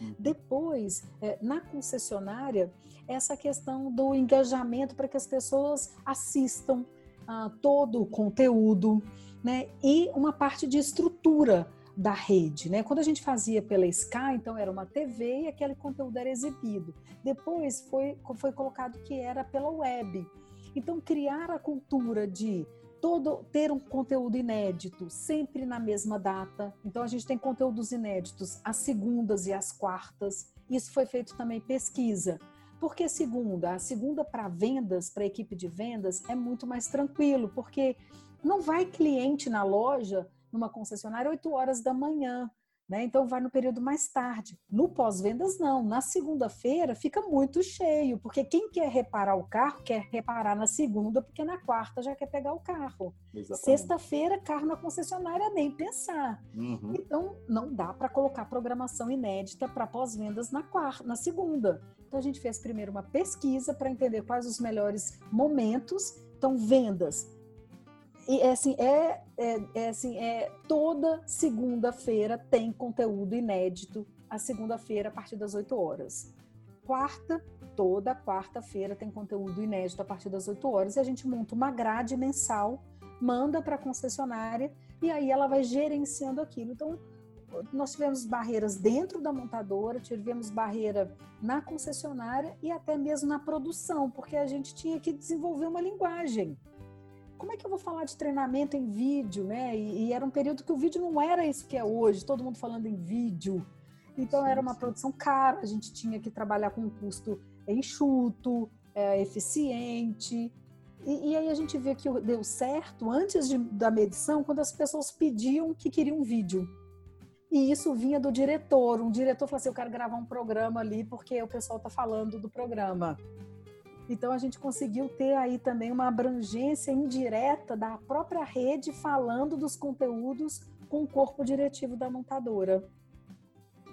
Uhum. 0.00 0.14
Depois, 0.18 1.02
é, 1.20 1.38
na 1.42 1.60
concessionária, 1.60 2.72
essa 3.08 3.36
questão 3.36 3.92
do 3.92 4.14
engajamento 4.14 4.94
para 4.94 5.08
que 5.08 5.16
as 5.16 5.26
pessoas 5.26 5.94
assistam 6.06 6.84
ah, 7.26 7.50
todo 7.60 8.00
o 8.00 8.06
conteúdo, 8.06 9.02
né? 9.42 9.68
E 9.82 10.08
uma 10.14 10.32
parte 10.32 10.66
de 10.66 10.78
estrutura 10.78 11.68
da 12.00 12.14
rede, 12.14 12.70
né? 12.70 12.82
Quando 12.82 13.00
a 13.00 13.02
gente 13.02 13.20
fazia 13.20 13.60
pela 13.60 13.86
Sky, 13.86 14.34
então 14.34 14.56
era 14.56 14.70
uma 14.70 14.86
TV 14.86 15.42
e 15.42 15.48
aquele 15.48 15.74
conteúdo 15.74 16.16
era 16.16 16.30
exibido. 16.30 16.94
Depois 17.22 17.86
foi, 17.90 18.16
foi 18.36 18.52
colocado 18.52 18.98
que 19.00 19.20
era 19.20 19.44
pela 19.44 19.68
web. 19.68 20.26
Então 20.74 20.98
criar 20.98 21.50
a 21.50 21.58
cultura 21.58 22.26
de 22.26 22.66
todo 23.02 23.44
ter 23.52 23.70
um 23.70 23.78
conteúdo 23.78 24.34
inédito 24.38 25.10
sempre 25.10 25.66
na 25.66 25.78
mesma 25.78 26.18
data. 26.18 26.72
Então 26.82 27.02
a 27.02 27.06
gente 27.06 27.26
tem 27.26 27.36
conteúdos 27.36 27.92
inéditos 27.92 28.58
às 28.64 28.76
segundas 28.78 29.46
e 29.46 29.52
às 29.52 29.70
quartas. 29.70 30.54
Isso 30.70 30.90
foi 30.92 31.04
feito 31.04 31.36
também 31.36 31.60
pesquisa. 31.60 32.38
Por 32.80 32.94
que 32.94 33.10
segunda? 33.10 33.74
A 33.74 33.78
segunda 33.78 34.24
para 34.24 34.48
vendas, 34.48 35.10
para 35.10 35.22
a 35.22 35.26
equipe 35.26 35.54
de 35.54 35.68
vendas, 35.68 36.22
é 36.30 36.34
muito 36.34 36.66
mais 36.66 36.86
tranquilo, 36.86 37.50
porque 37.54 37.94
não 38.42 38.62
vai 38.62 38.86
cliente 38.86 39.50
na 39.50 39.62
loja 39.62 40.26
numa 40.52 40.68
concessionária 40.68 41.30
8 41.30 41.52
horas 41.52 41.82
da 41.82 41.94
manhã. 41.94 42.50
Né? 42.90 43.04
Então 43.04 43.24
vai 43.24 43.40
no 43.40 43.48
período 43.48 43.80
mais 43.80 44.08
tarde. 44.08 44.58
No 44.68 44.88
pós-vendas, 44.88 45.60
não. 45.60 45.80
Na 45.80 46.00
segunda-feira 46.00 46.96
fica 46.96 47.22
muito 47.22 47.62
cheio, 47.62 48.18
porque 48.18 48.42
quem 48.42 48.68
quer 48.68 48.88
reparar 48.88 49.36
o 49.36 49.44
carro 49.44 49.80
quer 49.84 50.08
reparar 50.10 50.56
na 50.56 50.66
segunda, 50.66 51.22
porque 51.22 51.44
na 51.44 51.56
quarta 51.56 52.02
já 52.02 52.16
quer 52.16 52.26
pegar 52.26 52.52
o 52.52 52.58
carro. 52.58 53.14
Sexta-feira, 53.54 54.40
carro 54.40 54.66
na 54.66 54.76
concessionária, 54.76 55.50
nem 55.50 55.70
pensar. 55.70 56.42
Uhum. 56.52 56.94
Então 56.98 57.36
não 57.48 57.72
dá 57.72 57.94
para 57.94 58.08
colocar 58.08 58.44
programação 58.46 59.08
inédita 59.08 59.68
para 59.68 59.86
pós-vendas 59.86 60.50
na 60.50 60.64
quarta, 60.64 61.04
na 61.04 61.14
segunda. 61.14 61.80
Então 62.08 62.18
a 62.18 62.22
gente 62.22 62.40
fez 62.40 62.58
primeiro 62.58 62.90
uma 62.90 63.04
pesquisa 63.04 63.72
para 63.72 63.88
entender 63.88 64.22
quais 64.22 64.46
os 64.46 64.58
melhores 64.58 65.16
momentos. 65.30 66.20
Então, 66.36 66.56
vendas 66.56 67.39
e 68.28 68.40
é 68.40 68.52
assim, 68.52 68.74
é, 68.78 69.22
é, 69.36 69.62
é 69.74 69.88
assim, 69.88 70.16
é 70.18 70.50
toda 70.68 71.22
segunda-feira 71.26 72.38
tem 72.38 72.72
conteúdo 72.72 73.34
inédito, 73.34 74.06
a 74.28 74.38
segunda-feira 74.38 75.08
a 75.08 75.12
partir 75.12 75.36
das 75.36 75.54
8 75.54 75.76
horas. 75.76 76.32
Quarta, 76.86 77.44
toda 77.74 78.14
quarta-feira 78.14 78.94
tem 78.94 79.10
conteúdo 79.10 79.62
inédito 79.62 80.02
a 80.02 80.04
partir 80.04 80.28
das 80.28 80.46
8 80.48 80.68
horas 80.68 80.96
e 80.96 81.00
a 81.00 81.02
gente 81.02 81.26
monta 81.26 81.54
uma 81.54 81.70
grade 81.70 82.16
mensal, 82.16 82.82
manda 83.20 83.60
para 83.60 83.76
a 83.76 83.78
concessionária 83.78 84.72
e 85.02 85.10
aí 85.10 85.30
ela 85.30 85.46
vai 85.46 85.62
gerenciando 85.62 86.40
aquilo. 86.40 86.72
Então, 86.72 86.98
nós 87.72 87.92
tivemos 87.92 88.24
barreiras 88.24 88.76
dentro 88.76 89.20
da 89.20 89.32
montadora, 89.32 89.98
tivemos 89.98 90.50
barreira 90.50 91.16
na 91.42 91.60
concessionária 91.60 92.56
e 92.62 92.70
até 92.70 92.96
mesmo 92.96 93.28
na 93.28 93.38
produção, 93.38 94.10
porque 94.10 94.36
a 94.36 94.46
gente 94.46 94.74
tinha 94.74 95.00
que 95.00 95.12
desenvolver 95.12 95.66
uma 95.66 95.80
linguagem 95.80 96.56
como 97.40 97.52
é 97.52 97.56
que 97.56 97.64
eu 97.64 97.70
vou 97.70 97.78
falar 97.78 98.04
de 98.04 98.14
treinamento 98.18 98.76
em 98.76 98.86
vídeo, 98.86 99.44
né? 99.44 99.74
E, 99.74 100.08
e, 100.08 100.12
era 100.12 100.22
um 100.22 100.30
período 100.30 100.62
que 100.62 100.70
o 100.70 100.76
vídeo 100.76 101.00
não 101.00 101.18
era 101.18 101.46
isso 101.46 101.66
que 101.66 101.74
é 101.74 101.82
hoje, 101.82 102.24
todo 102.24 102.44
mundo 102.44 102.58
falando 102.58 102.84
em 102.84 102.94
vídeo. 102.94 103.66
Então 104.16 104.44
sim, 104.44 104.50
era 104.50 104.60
uma 104.60 104.74
sim. 104.74 104.80
produção 104.80 105.10
cara, 105.10 105.60
a 105.60 105.64
gente 105.64 105.90
tinha 105.90 106.20
que 106.20 106.30
trabalhar 106.30 106.70
com 106.70 106.82
um 106.82 106.90
custo 106.90 107.40
enxuto, 107.66 108.70
é, 108.94 109.22
eficiente. 109.22 110.52
E, 111.06 111.30
e, 111.30 111.36
aí 111.36 111.48
a 111.48 111.54
gente 111.54 111.78
vê 111.78 111.94
que 111.94 112.10
deu 112.20 112.44
certo 112.44 113.10
antes 113.10 113.48
de, 113.48 113.56
da 113.56 113.90
medição, 113.90 114.44
quando 114.44 114.58
as 114.58 114.70
pessoas 114.70 115.10
pediam 115.10 115.72
que 115.72 115.88
queriam 115.88 116.18
um 116.18 116.22
vídeo. 116.22 116.68
E 117.50 117.72
isso 117.72 117.94
vinha 117.94 118.20
do 118.20 118.30
diretor. 118.30 119.00
Um 119.00 119.10
diretor 119.10 119.48
falou 119.48 119.56
assim: 119.56 119.70
eu 119.70 119.74
quero 119.74 119.90
gravar 119.90 120.16
um 120.16 120.26
programa 120.26 120.80
ali 120.80 121.04
porque 121.04 121.42
o 121.42 121.48
pessoal 121.48 121.78
está 121.78 121.88
falando 121.88 122.38
do 122.38 122.50
programa. 122.50 123.16
Então 124.12 124.32
a 124.32 124.38
gente 124.38 124.58
conseguiu 124.58 125.08
ter 125.08 125.34
aí 125.34 125.58
também 125.58 125.92
uma 125.92 126.08
abrangência 126.08 126.90
indireta 126.90 127.76
da 127.76 127.96
própria 127.96 128.42
rede 128.42 128.92
falando 128.92 129.56
dos 129.56 129.76
conteúdos 129.76 130.60
com 130.88 131.04
o 131.04 131.06
corpo 131.06 131.44
diretivo 131.44 131.96
da 131.96 132.10
montadora. 132.10 132.82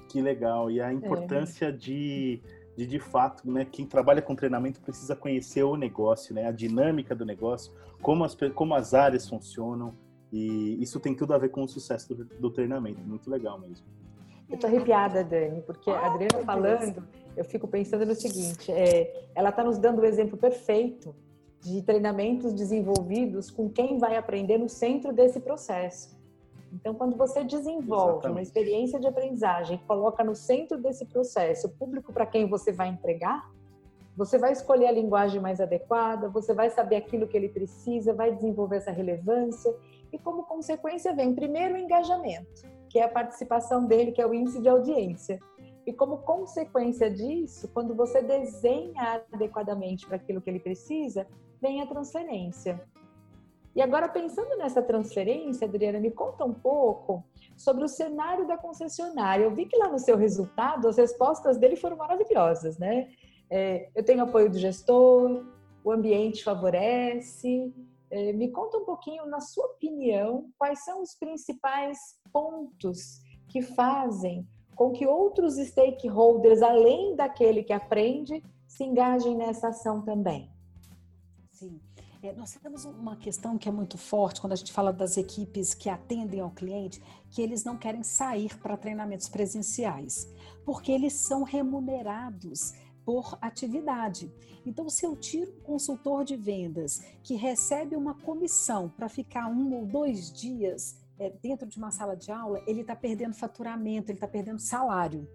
Que 0.09 0.21
legal. 0.21 0.71
E 0.71 0.81
a 0.81 0.91
importância 0.91 1.67
é. 1.67 1.71
de, 1.71 2.41
de, 2.75 2.87
de 2.87 2.99
fato, 2.99 3.49
né, 3.49 3.65
quem 3.65 3.85
trabalha 3.85 4.21
com 4.21 4.35
treinamento 4.35 4.81
precisa 4.81 5.15
conhecer 5.15 5.63
o 5.63 5.75
negócio, 5.75 6.33
né, 6.33 6.47
a 6.47 6.51
dinâmica 6.51 7.15
do 7.15 7.23
negócio, 7.25 7.71
como 8.01 8.23
as, 8.23 8.35
como 8.55 8.73
as 8.73 8.95
áreas 8.95 9.29
funcionam. 9.29 9.93
E 10.33 10.81
isso 10.81 10.99
tem 10.99 11.15
tudo 11.15 11.33
a 11.33 11.37
ver 11.37 11.49
com 11.49 11.63
o 11.63 11.67
sucesso 11.67 12.15
do, 12.15 12.25
do 12.25 12.49
treinamento. 12.49 13.01
Muito 13.01 13.29
legal 13.29 13.59
mesmo. 13.59 13.85
Eu 14.49 14.57
tô 14.57 14.65
arrepiada, 14.65 15.23
Dani, 15.23 15.61
porque 15.61 15.89
a 15.89 16.07
Adriana 16.07 16.43
falando, 16.45 17.03
eu 17.35 17.43
fico 17.43 17.67
pensando 17.67 18.05
no 18.05 18.15
seguinte: 18.15 18.71
é, 18.71 19.27
ela 19.35 19.49
está 19.49 19.63
nos 19.63 19.77
dando 19.77 20.01
o 20.01 20.05
exemplo 20.05 20.37
perfeito 20.37 21.13
de 21.59 21.81
treinamentos 21.81 22.53
desenvolvidos 22.53 23.51
com 23.51 23.69
quem 23.69 23.97
vai 23.97 24.15
aprender 24.15 24.57
no 24.57 24.69
centro 24.69 25.11
desse 25.11 25.39
processo. 25.39 26.15
Então, 26.71 26.93
quando 26.93 27.15
você 27.15 27.43
desenvolve 27.43 28.11
Exatamente. 28.13 28.31
uma 28.31 28.41
experiência 28.41 28.99
de 28.99 29.07
aprendizagem, 29.07 29.81
coloca 29.87 30.23
no 30.23 30.35
centro 30.35 30.77
desse 30.77 31.05
processo 31.05 31.67
o 31.67 31.69
público 31.69 32.13
para 32.13 32.25
quem 32.25 32.47
você 32.47 32.71
vai 32.71 32.89
entregar, 32.89 33.49
você 34.15 34.37
vai 34.37 34.51
escolher 34.51 34.87
a 34.87 34.91
linguagem 34.91 35.41
mais 35.41 35.59
adequada, 35.59 36.29
você 36.29 36.53
vai 36.53 36.69
saber 36.69 36.97
aquilo 36.97 37.27
que 37.27 37.37
ele 37.37 37.49
precisa, 37.49 38.13
vai 38.13 38.33
desenvolver 38.33 38.77
essa 38.77 38.91
relevância 38.91 39.73
e, 40.11 40.17
como 40.17 40.43
consequência, 40.43 41.13
vem 41.13 41.33
primeiro 41.33 41.75
o 41.75 41.77
engajamento 41.77 42.76
que 42.89 42.99
é 42.99 43.03
a 43.03 43.09
participação 43.09 43.85
dele, 43.85 44.11
que 44.11 44.21
é 44.21 44.27
o 44.27 44.33
índice 44.33 44.61
de 44.61 44.69
audiência. 44.69 45.39
E 45.85 45.93
como 45.93 46.17
consequência 46.19 47.09
disso, 47.09 47.69
quando 47.73 47.95
você 47.95 48.21
desenha 48.21 49.23
adequadamente 49.31 50.05
para 50.05 50.17
aquilo 50.17 50.41
que 50.41 50.49
ele 50.49 50.59
precisa, 50.59 51.25
vem 51.61 51.81
a 51.81 51.87
transferência. 51.87 52.81
E 53.75 53.81
agora, 53.81 54.09
pensando 54.09 54.57
nessa 54.57 54.81
transferência, 54.81 55.67
Adriana, 55.67 55.99
me 55.99 56.09
conta 56.09 56.43
um 56.43 56.53
pouco 56.53 57.23
sobre 57.55 57.83
o 57.83 57.87
cenário 57.87 58.47
da 58.47 58.57
concessionária. 58.57 59.43
Eu 59.43 59.53
vi 59.53 59.65
que 59.65 59.77
lá 59.77 59.87
no 59.87 59.99
seu 59.99 60.17
resultado, 60.17 60.87
as 60.87 60.97
respostas 60.97 61.57
dele 61.57 61.75
foram 61.75 61.95
maravilhosas, 61.95 62.77
né? 62.79 63.07
É, 63.49 63.87
eu 63.95 64.03
tenho 64.03 64.23
apoio 64.23 64.49
do 64.49 64.57
gestor, 64.57 65.45
o 65.83 65.91
ambiente 65.91 66.43
favorece, 66.43 67.71
me 68.11 68.51
conta 68.51 68.77
um 68.77 68.85
pouquinho, 68.85 69.25
na 69.25 69.41
sua 69.41 69.65
opinião, 69.65 70.49
quais 70.57 70.83
são 70.83 71.01
os 71.01 71.15
principais 71.15 71.97
pontos 72.31 73.19
que 73.47 73.61
fazem 73.61 74.47
com 74.75 74.91
que 74.91 75.07
outros 75.07 75.55
stakeholders, 75.55 76.61
além 76.61 77.15
daquele 77.15 77.63
que 77.63 77.73
aprende, 77.73 78.43
se 78.67 78.83
engajem 78.83 79.35
nessa 79.35 79.69
ação 79.69 80.01
também? 80.03 80.51
Sim. 81.51 81.81
É, 82.21 82.33
nós 82.33 82.53
temos 82.53 82.85
uma 82.85 83.15
questão 83.15 83.57
que 83.57 83.69
é 83.69 83.71
muito 83.71 83.97
forte 83.97 84.41
quando 84.41 84.53
a 84.53 84.55
gente 84.55 84.73
fala 84.73 84.91
das 84.91 85.17
equipes 85.17 85.73
que 85.73 85.89
atendem 85.89 86.39
ao 86.39 86.49
cliente, 86.49 87.01
que 87.29 87.41
eles 87.41 87.63
não 87.63 87.77
querem 87.77 88.03
sair 88.03 88.57
para 88.59 88.77
treinamentos 88.77 89.29
presenciais, 89.29 90.27
porque 90.65 90.91
eles 90.91 91.13
são 91.13 91.43
remunerados 91.43 92.73
por 93.07 93.37
atividade. 93.39 94.29
Então, 94.65 94.89
se 94.89 95.05
eu 95.05 95.15
tiro 95.15 95.49
um 95.49 95.61
consultor 95.61 96.25
de 96.25 96.35
vendas 96.35 97.01
que 97.23 97.35
recebe 97.35 97.95
uma 97.95 98.13
comissão 98.13 98.89
para 98.89 99.07
ficar 99.07 99.47
um 99.47 99.73
ou 99.73 99.85
dois 99.85 100.29
dias 100.29 100.97
é, 101.17 101.29
dentro 101.41 101.65
de 101.65 101.77
uma 101.77 101.89
sala 101.89 102.17
de 102.17 102.33
aula, 102.33 102.61
ele 102.67 102.81
está 102.81 102.97
perdendo 102.97 103.33
faturamento, 103.33 104.11
ele 104.11 104.17
está 104.17 104.27
perdendo 104.27 104.59
salário. 104.59 105.25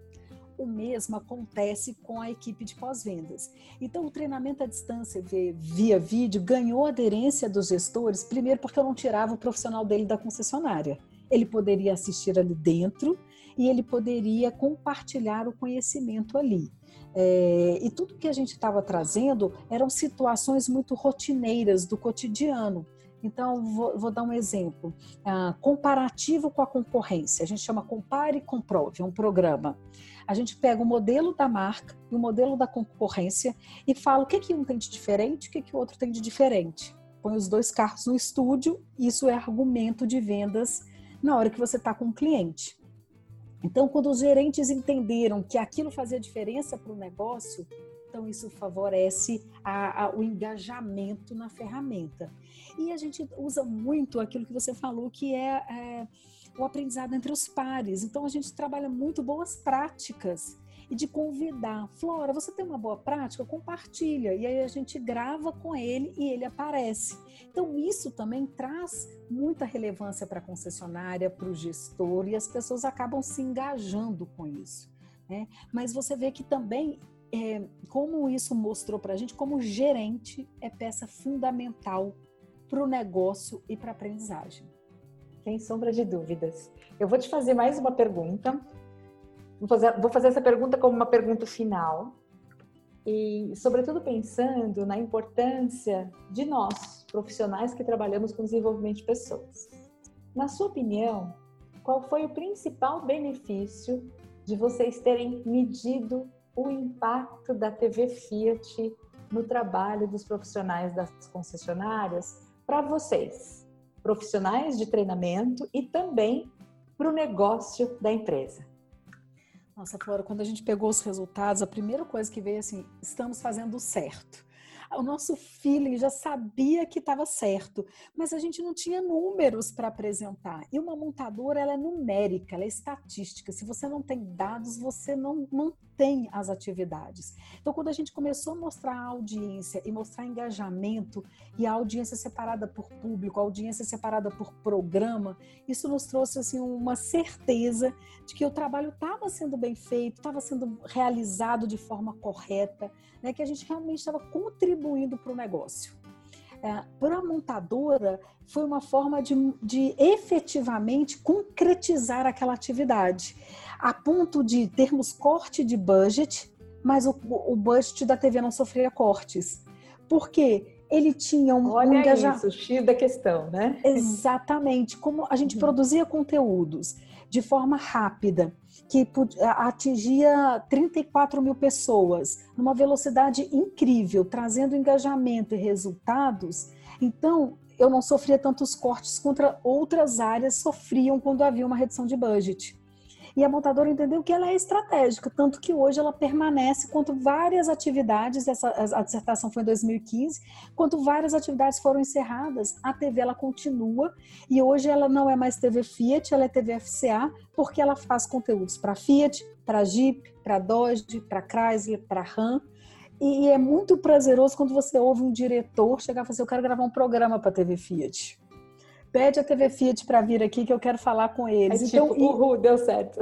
O 0.55 0.67
mesmo 0.67 1.15
acontece 1.15 1.95
com 2.03 2.21
a 2.21 2.29
equipe 2.29 2.63
de 2.63 2.75
pós-vendas. 2.75 3.51
Então, 3.81 4.05
o 4.05 4.11
treinamento 4.11 4.63
à 4.63 4.67
distância 4.67 5.19
via 5.55 5.97
vídeo 5.97 6.43
ganhou 6.43 6.85
aderência 6.85 7.49
dos 7.49 7.69
gestores, 7.69 8.23
primeiro 8.23 8.61
porque 8.61 8.77
eu 8.77 8.83
não 8.83 8.93
tirava 8.93 9.33
o 9.33 9.37
profissional 9.37 9.83
dele 9.83 10.05
da 10.05 10.15
concessionária. 10.15 10.99
Ele 11.27 11.43
poderia 11.43 11.93
assistir 11.93 12.37
ali 12.37 12.53
dentro 12.53 13.17
e 13.57 13.67
ele 13.67 13.81
poderia 13.81 14.51
compartilhar 14.51 15.47
o 15.47 15.57
conhecimento 15.57 16.37
ali. 16.37 16.71
É, 17.15 17.79
e 17.81 17.89
tudo 17.91 18.15
que 18.15 18.27
a 18.27 18.33
gente 18.33 18.53
estava 18.53 18.81
trazendo 18.81 19.53
eram 19.69 19.89
situações 19.89 20.67
muito 20.67 20.95
rotineiras 20.95 21.85
do 21.85 21.97
cotidiano. 21.97 22.85
Então, 23.23 23.63
vou, 23.63 23.97
vou, 23.97 24.11
dar 24.11 24.23
um 24.23 24.33
exemplo. 24.33 24.93
Ah, 25.23 25.55
comparativo 25.61 26.51
com 26.51 26.61
a 26.61 26.67
concorrência. 26.67 27.43
A 27.43 27.47
gente 27.47 27.61
chama 27.61 27.81
Compare 27.81 28.37
e 28.37 28.41
Comprove, 28.41 29.01
é 29.01 29.05
um 29.05 29.11
programa. 29.11 29.79
A 30.27 30.33
gente 30.33 30.57
pega 30.57 30.81
o 30.81 30.85
modelo 30.85 31.33
da 31.33 31.47
marca 31.47 31.95
e 32.11 32.15
o 32.15 32.19
modelo 32.19 32.57
da 32.57 32.67
concorrência 32.67 33.55
e 33.87 33.95
fala 33.95 34.23
o 34.23 34.27
que, 34.27 34.39
que 34.39 34.53
um 34.53 34.65
tem 34.65 34.77
de 34.77 34.89
diferente 34.89 35.47
o 35.47 35.51
que, 35.51 35.61
que 35.61 35.75
o 35.75 35.79
outro 35.79 35.97
tem 35.97 36.11
de 36.11 36.19
diferente. 36.19 36.95
Põe 37.21 37.37
os 37.37 37.47
dois 37.47 37.71
carros 37.71 38.05
no 38.05 38.15
estúdio, 38.15 38.83
isso 38.99 39.29
é 39.29 39.33
argumento 39.33 40.05
de 40.05 40.19
vendas 40.19 40.85
na 41.21 41.37
hora 41.37 41.49
que 41.49 41.59
você 41.59 41.77
está 41.77 41.93
com 41.93 42.09
o 42.09 42.13
cliente. 42.13 42.77
Então, 43.63 43.87
quando 43.87 44.09
os 44.09 44.19
gerentes 44.19 44.69
entenderam 44.69 45.41
que 45.41 45.57
aquilo 45.57 45.89
fazia 45.89 46.19
diferença 46.19 46.77
para 46.77 46.91
o 46.91 46.95
negócio, 46.95 47.65
então 48.09 48.27
isso 48.27 48.49
favorece 48.49 49.41
a, 49.63 50.03
a, 50.03 50.15
o 50.15 50.21
engajamento 50.21 51.33
na 51.33 51.49
ferramenta. 51.49 52.31
E 52.77 52.91
a 52.91 52.97
gente 52.97 53.27
usa 53.37 53.63
muito 53.63 54.19
aquilo 54.19 54.45
que 54.45 54.53
você 54.53 54.73
falou, 54.73 55.09
que 55.09 55.33
é, 55.33 55.55
é 55.69 56.07
o 56.57 56.63
aprendizado 56.63 57.15
entre 57.15 57.31
os 57.31 57.47
pares. 57.47 58.03
Então 58.03 58.25
a 58.25 58.29
gente 58.29 58.53
trabalha 58.53 58.89
muito 58.89 59.23
boas 59.23 59.55
práticas 59.55 60.57
e 60.93 60.95
de 60.95 61.07
convidar. 61.07 61.89
Flora, 61.95 62.31
você 62.31 62.51
tem 62.51 62.63
uma 62.63 62.77
boa 62.77 62.95
prática? 62.95 63.43
Compartilha. 63.43 64.35
E 64.35 64.45
aí 64.45 64.59
a 64.59 64.67
gente 64.67 64.99
grava 64.99 65.51
com 65.51 65.75
ele 65.75 66.13
e 66.15 66.29
ele 66.29 66.45
aparece. 66.45 67.17
Então, 67.49 67.75
isso 67.75 68.11
também 68.11 68.45
traz 68.45 69.07
muita 69.29 69.65
relevância 69.65 70.27
para 70.27 70.37
a 70.37 70.41
concessionária, 70.41 71.31
para 71.31 71.49
o 71.49 71.55
gestor, 71.55 72.27
e 72.27 72.35
as 72.35 72.47
pessoas 72.47 72.85
acabam 72.85 73.23
se 73.23 73.41
engajando 73.41 74.27
com 74.37 74.45
isso. 74.45 74.93
Né? 75.27 75.47
Mas 75.73 75.91
você 75.91 76.15
vê 76.15 76.31
que 76.31 76.43
também, 76.43 76.99
é, 77.33 77.63
como 77.89 78.29
isso 78.29 78.53
mostrou 78.53 78.99
para 78.99 79.13
a 79.13 79.17
gente, 79.17 79.33
como 79.33 79.59
gerente 79.59 80.47
é 80.61 80.69
peça 80.69 81.07
fundamental 81.07 82.15
para 82.69 82.83
o 82.83 82.87
negócio 82.87 83.63
e 83.67 83.75
para 83.75 83.89
a 83.89 83.93
aprendizagem. 83.93 84.67
Sem 85.43 85.57
sombra 85.57 85.91
de 85.91 86.05
dúvidas. 86.05 86.71
Eu 86.99 87.07
vou 87.07 87.17
te 87.17 87.27
fazer 87.27 87.55
mais 87.55 87.79
uma 87.79 87.91
pergunta. 87.91 88.61
Vou 89.63 89.67
fazer, 89.69 90.01
vou 90.01 90.11
fazer 90.11 90.27
essa 90.27 90.41
pergunta 90.41 90.77
como 90.77 90.93
uma 90.93 91.05
pergunta 91.05 91.45
final. 91.45 92.15
E, 93.05 93.53
sobretudo, 93.55 94.01
pensando 94.01 94.85
na 94.85 94.97
importância 94.97 96.11
de 96.29 96.43
nós, 96.43 97.05
profissionais 97.09 97.73
que 97.73 97.83
trabalhamos 97.83 98.33
com 98.33 98.43
desenvolvimento 98.43 98.97
de 98.97 99.03
pessoas. 99.03 99.69
Na 100.35 100.49
sua 100.49 100.67
opinião, 100.67 101.33
qual 101.81 102.01
foi 102.01 102.25
o 102.25 102.29
principal 102.29 103.05
benefício 103.05 104.11
de 104.43 104.55
vocês 104.57 104.99
terem 104.99 105.41
medido 105.45 106.29
o 106.55 106.69
impacto 106.69 107.53
da 107.53 107.71
TV 107.71 108.07
Fiat 108.07 108.93
no 109.31 109.43
trabalho 109.43 110.07
dos 110.07 110.25
profissionais 110.25 110.93
das 110.93 111.09
concessionárias 111.29 112.51
para 112.65 112.81
vocês? 112.81 113.63
profissionais 114.03 114.77
de 114.77 114.85
treinamento 114.85 115.67
e 115.73 115.81
também 115.81 116.51
para 116.97 117.09
o 117.09 117.13
negócio 117.13 117.97
da 118.01 118.11
empresa. 118.11 118.72
Nossa, 119.75 119.97
Flora, 119.97 120.21
quando 120.21 120.41
a 120.41 120.43
gente 120.43 120.61
pegou 120.61 120.89
os 120.89 121.01
resultados, 121.01 121.61
a 121.61 121.67
primeira 121.67 122.05
coisa 122.05 122.31
que 122.31 122.39
veio 122.39 122.59
assim, 122.59 122.85
estamos 123.01 123.41
fazendo 123.41 123.79
certo 123.79 124.45
o 124.97 125.03
nosso 125.03 125.35
feeling 125.35 125.97
já 125.97 126.09
sabia 126.09 126.85
que 126.85 126.99
estava 126.99 127.25
certo, 127.25 127.85
mas 128.15 128.33
a 128.33 128.39
gente 128.39 128.61
não 128.61 128.73
tinha 128.73 129.01
números 129.01 129.71
para 129.71 129.87
apresentar. 129.87 130.61
E 130.71 130.79
uma 130.79 130.95
montadora, 130.95 131.59
ela 131.59 131.73
é 131.73 131.77
numérica, 131.77 132.55
ela 132.55 132.63
é 132.63 132.67
estatística. 132.67 133.51
Se 133.51 133.65
você 133.65 133.87
não 133.87 134.01
tem 134.01 134.23
dados, 134.35 134.77
você 134.77 135.15
não, 135.15 135.47
tem 135.95 136.27
as 136.31 136.49
atividades. 136.49 137.35
Então, 137.61 137.73
quando 137.73 137.87
a 137.87 137.93
gente 137.93 138.11
começou 138.11 138.53
a 138.53 138.55
mostrar 138.55 138.95
a 138.95 139.07
audiência 139.07 139.81
e 139.85 139.91
mostrar 139.91 140.25
engajamento 140.25 141.23
e 141.57 141.65
a 141.65 141.71
audiência 141.71 142.17
separada 142.17 142.67
por 142.67 142.89
público, 142.89 143.39
a 143.39 143.43
audiência 143.43 143.85
separada 143.85 144.29
por 144.29 144.53
programa, 144.55 145.37
isso 145.67 145.87
nos 145.87 146.05
trouxe 146.05 146.39
assim 146.39 146.59
uma 146.59 146.95
certeza 146.95 147.93
de 148.25 148.33
que 148.33 148.45
o 148.45 148.51
trabalho 148.51 148.89
estava 148.89 149.29
sendo 149.29 149.57
bem 149.57 149.75
feito, 149.75 150.17
estava 150.17 150.41
sendo 150.41 150.79
realizado 150.85 151.67
de 151.67 151.77
forma 151.77 152.13
correta, 152.15 152.91
né, 153.21 153.31
que 153.31 153.41
a 153.41 153.45
gente 153.45 153.65
realmente 153.65 153.99
estava 153.99 154.19
contribuindo 154.19 154.82
para 155.17 155.31
o 155.31 155.35
negócio. 155.35 155.93
É, 156.61 156.83
para 156.99 157.17
a 157.17 157.23
montadora, 157.23 158.19
foi 158.45 158.63
uma 158.63 158.81
forma 158.81 159.21
de, 159.21 159.35
de 159.61 159.95
efetivamente 159.97 161.17
concretizar 161.17 162.25
aquela 162.25 162.53
atividade, 162.53 163.35
a 163.79 163.93
ponto 163.93 164.43
de 164.43 164.67
termos 164.67 165.11
corte 165.11 165.63
de 165.63 165.75
budget, 165.75 166.53
mas 166.83 167.05
o, 167.05 167.15
o 167.47 167.55
budget 167.55 168.05
da 168.05 168.15
TV 168.15 168.41
não 168.41 168.51
sofria 168.51 168.89
cortes. 168.89 169.63
Por 170.07 170.29
quê? 170.29 170.73
ele 170.93 171.11
tinha 171.11 171.55
um, 171.55 171.71
Olha 171.71 171.89
um 171.89 171.93
engajamento. 171.95 172.47
isso, 172.47 172.51
X 172.51 172.85
da 172.85 172.93
questão, 172.93 173.49
né? 173.49 173.79
Exatamente. 173.83 174.95
Como 174.95 175.25
a 175.27 175.35
gente 175.35 175.55
uhum. 175.55 175.59
produzia 175.59 176.05
conteúdos 176.05 176.95
de 177.33 177.41
forma 177.41 177.77
rápida, 177.77 178.55
que 178.87 179.09
atingia 179.57 180.63
34 180.69 181.41
mil 181.41 181.55
pessoas, 181.55 182.45
numa 182.55 182.75
velocidade 182.75 183.49
incrível, 183.51 184.23
trazendo 184.23 184.75
engajamento 184.75 185.55
e 185.55 185.57
resultados. 185.57 186.69
Então, 187.01 187.57
eu 187.79 187.89
não 187.89 188.03
sofria 188.03 188.37
tantos 188.37 188.75
cortes 188.75 189.17
contra 189.17 189.59
outras 189.63 190.19
áreas 190.19 190.57
sofriam 190.57 191.19
quando 191.19 191.41
havia 191.41 191.65
uma 191.65 191.75
redução 191.75 192.05
de 192.05 192.15
budget. 192.15 192.79
E 193.35 193.43
a 193.43 193.49
montadora 193.49 193.89
entendeu 193.89 194.21
que 194.21 194.31
ela 194.31 194.49
é 194.49 194.53
estratégica, 194.53 195.27
tanto 195.29 195.59
que 195.59 195.73
hoje 195.73 195.99
ela 195.99 196.13
permanece 196.13 196.87
quanto 196.87 197.15
várias 197.15 197.67
atividades, 197.67 198.47
essa, 198.47 198.69
a 198.95 199.01
dissertação 199.01 199.49
foi 199.49 199.63
em 199.63 199.65
2015, 199.65 200.39
quanto 200.75 201.03
várias 201.03 201.33
atividades 201.33 201.79
foram 201.79 201.99
encerradas, 201.99 202.75
a 202.83 202.93
TV 202.93 203.21
ela 203.21 203.33
continua 203.33 204.13
e 204.47 204.61
hoje 204.61 204.87
ela 204.87 205.09
não 205.09 205.27
é 205.27 205.35
mais 205.35 205.55
TV 205.55 205.81
Fiat, 205.81 206.31
ela 206.31 206.45
é 206.45 206.47
TV 206.47 206.79
FCA, 206.79 207.31
porque 207.55 207.81
ela 207.81 207.95
faz 207.95 208.27
conteúdos 208.27 208.77
para 208.77 208.93
Fiat, 208.93 209.43
para 209.65 209.83
Jeep, 209.83 210.31
para 210.43 210.59
Dodge, 210.59 211.19
para 211.21 211.41
Chrysler, 211.41 212.03
para 212.07 212.21
Ram. 212.21 212.61
E 213.19 213.47
é 213.47 213.57
muito 213.57 213.97
prazeroso 213.97 214.57
quando 214.57 214.73
você 214.73 214.99
ouve 214.99 215.21
um 215.21 215.31
diretor 215.31 216.01
chegar 216.01 216.21
e 216.21 216.25
falar 216.25 216.33
assim, 216.33 216.41
eu 216.41 216.47
quero 216.47 216.61
gravar 216.61 216.83
um 216.83 216.89
programa 216.89 217.39
para 217.39 217.49
a 217.49 217.53
TV 217.53 217.77
Fiat 217.77 218.42
pede 219.13 219.39
a 219.39 219.43
TV 219.43 219.69
Fiat 219.69 220.05
para 220.05 220.21
vir 220.21 220.41
aqui 220.41 220.65
que 220.65 220.73
eu 220.73 220.79
quero 220.79 220.97
falar 220.97 221.29
com 221.29 221.47
eles. 221.47 221.83
É 221.83 221.85
então, 221.85 222.09
tipo, 222.09 222.19
uhul, 222.19 222.57
deu 222.57 222.77
certo. 222.79 223.19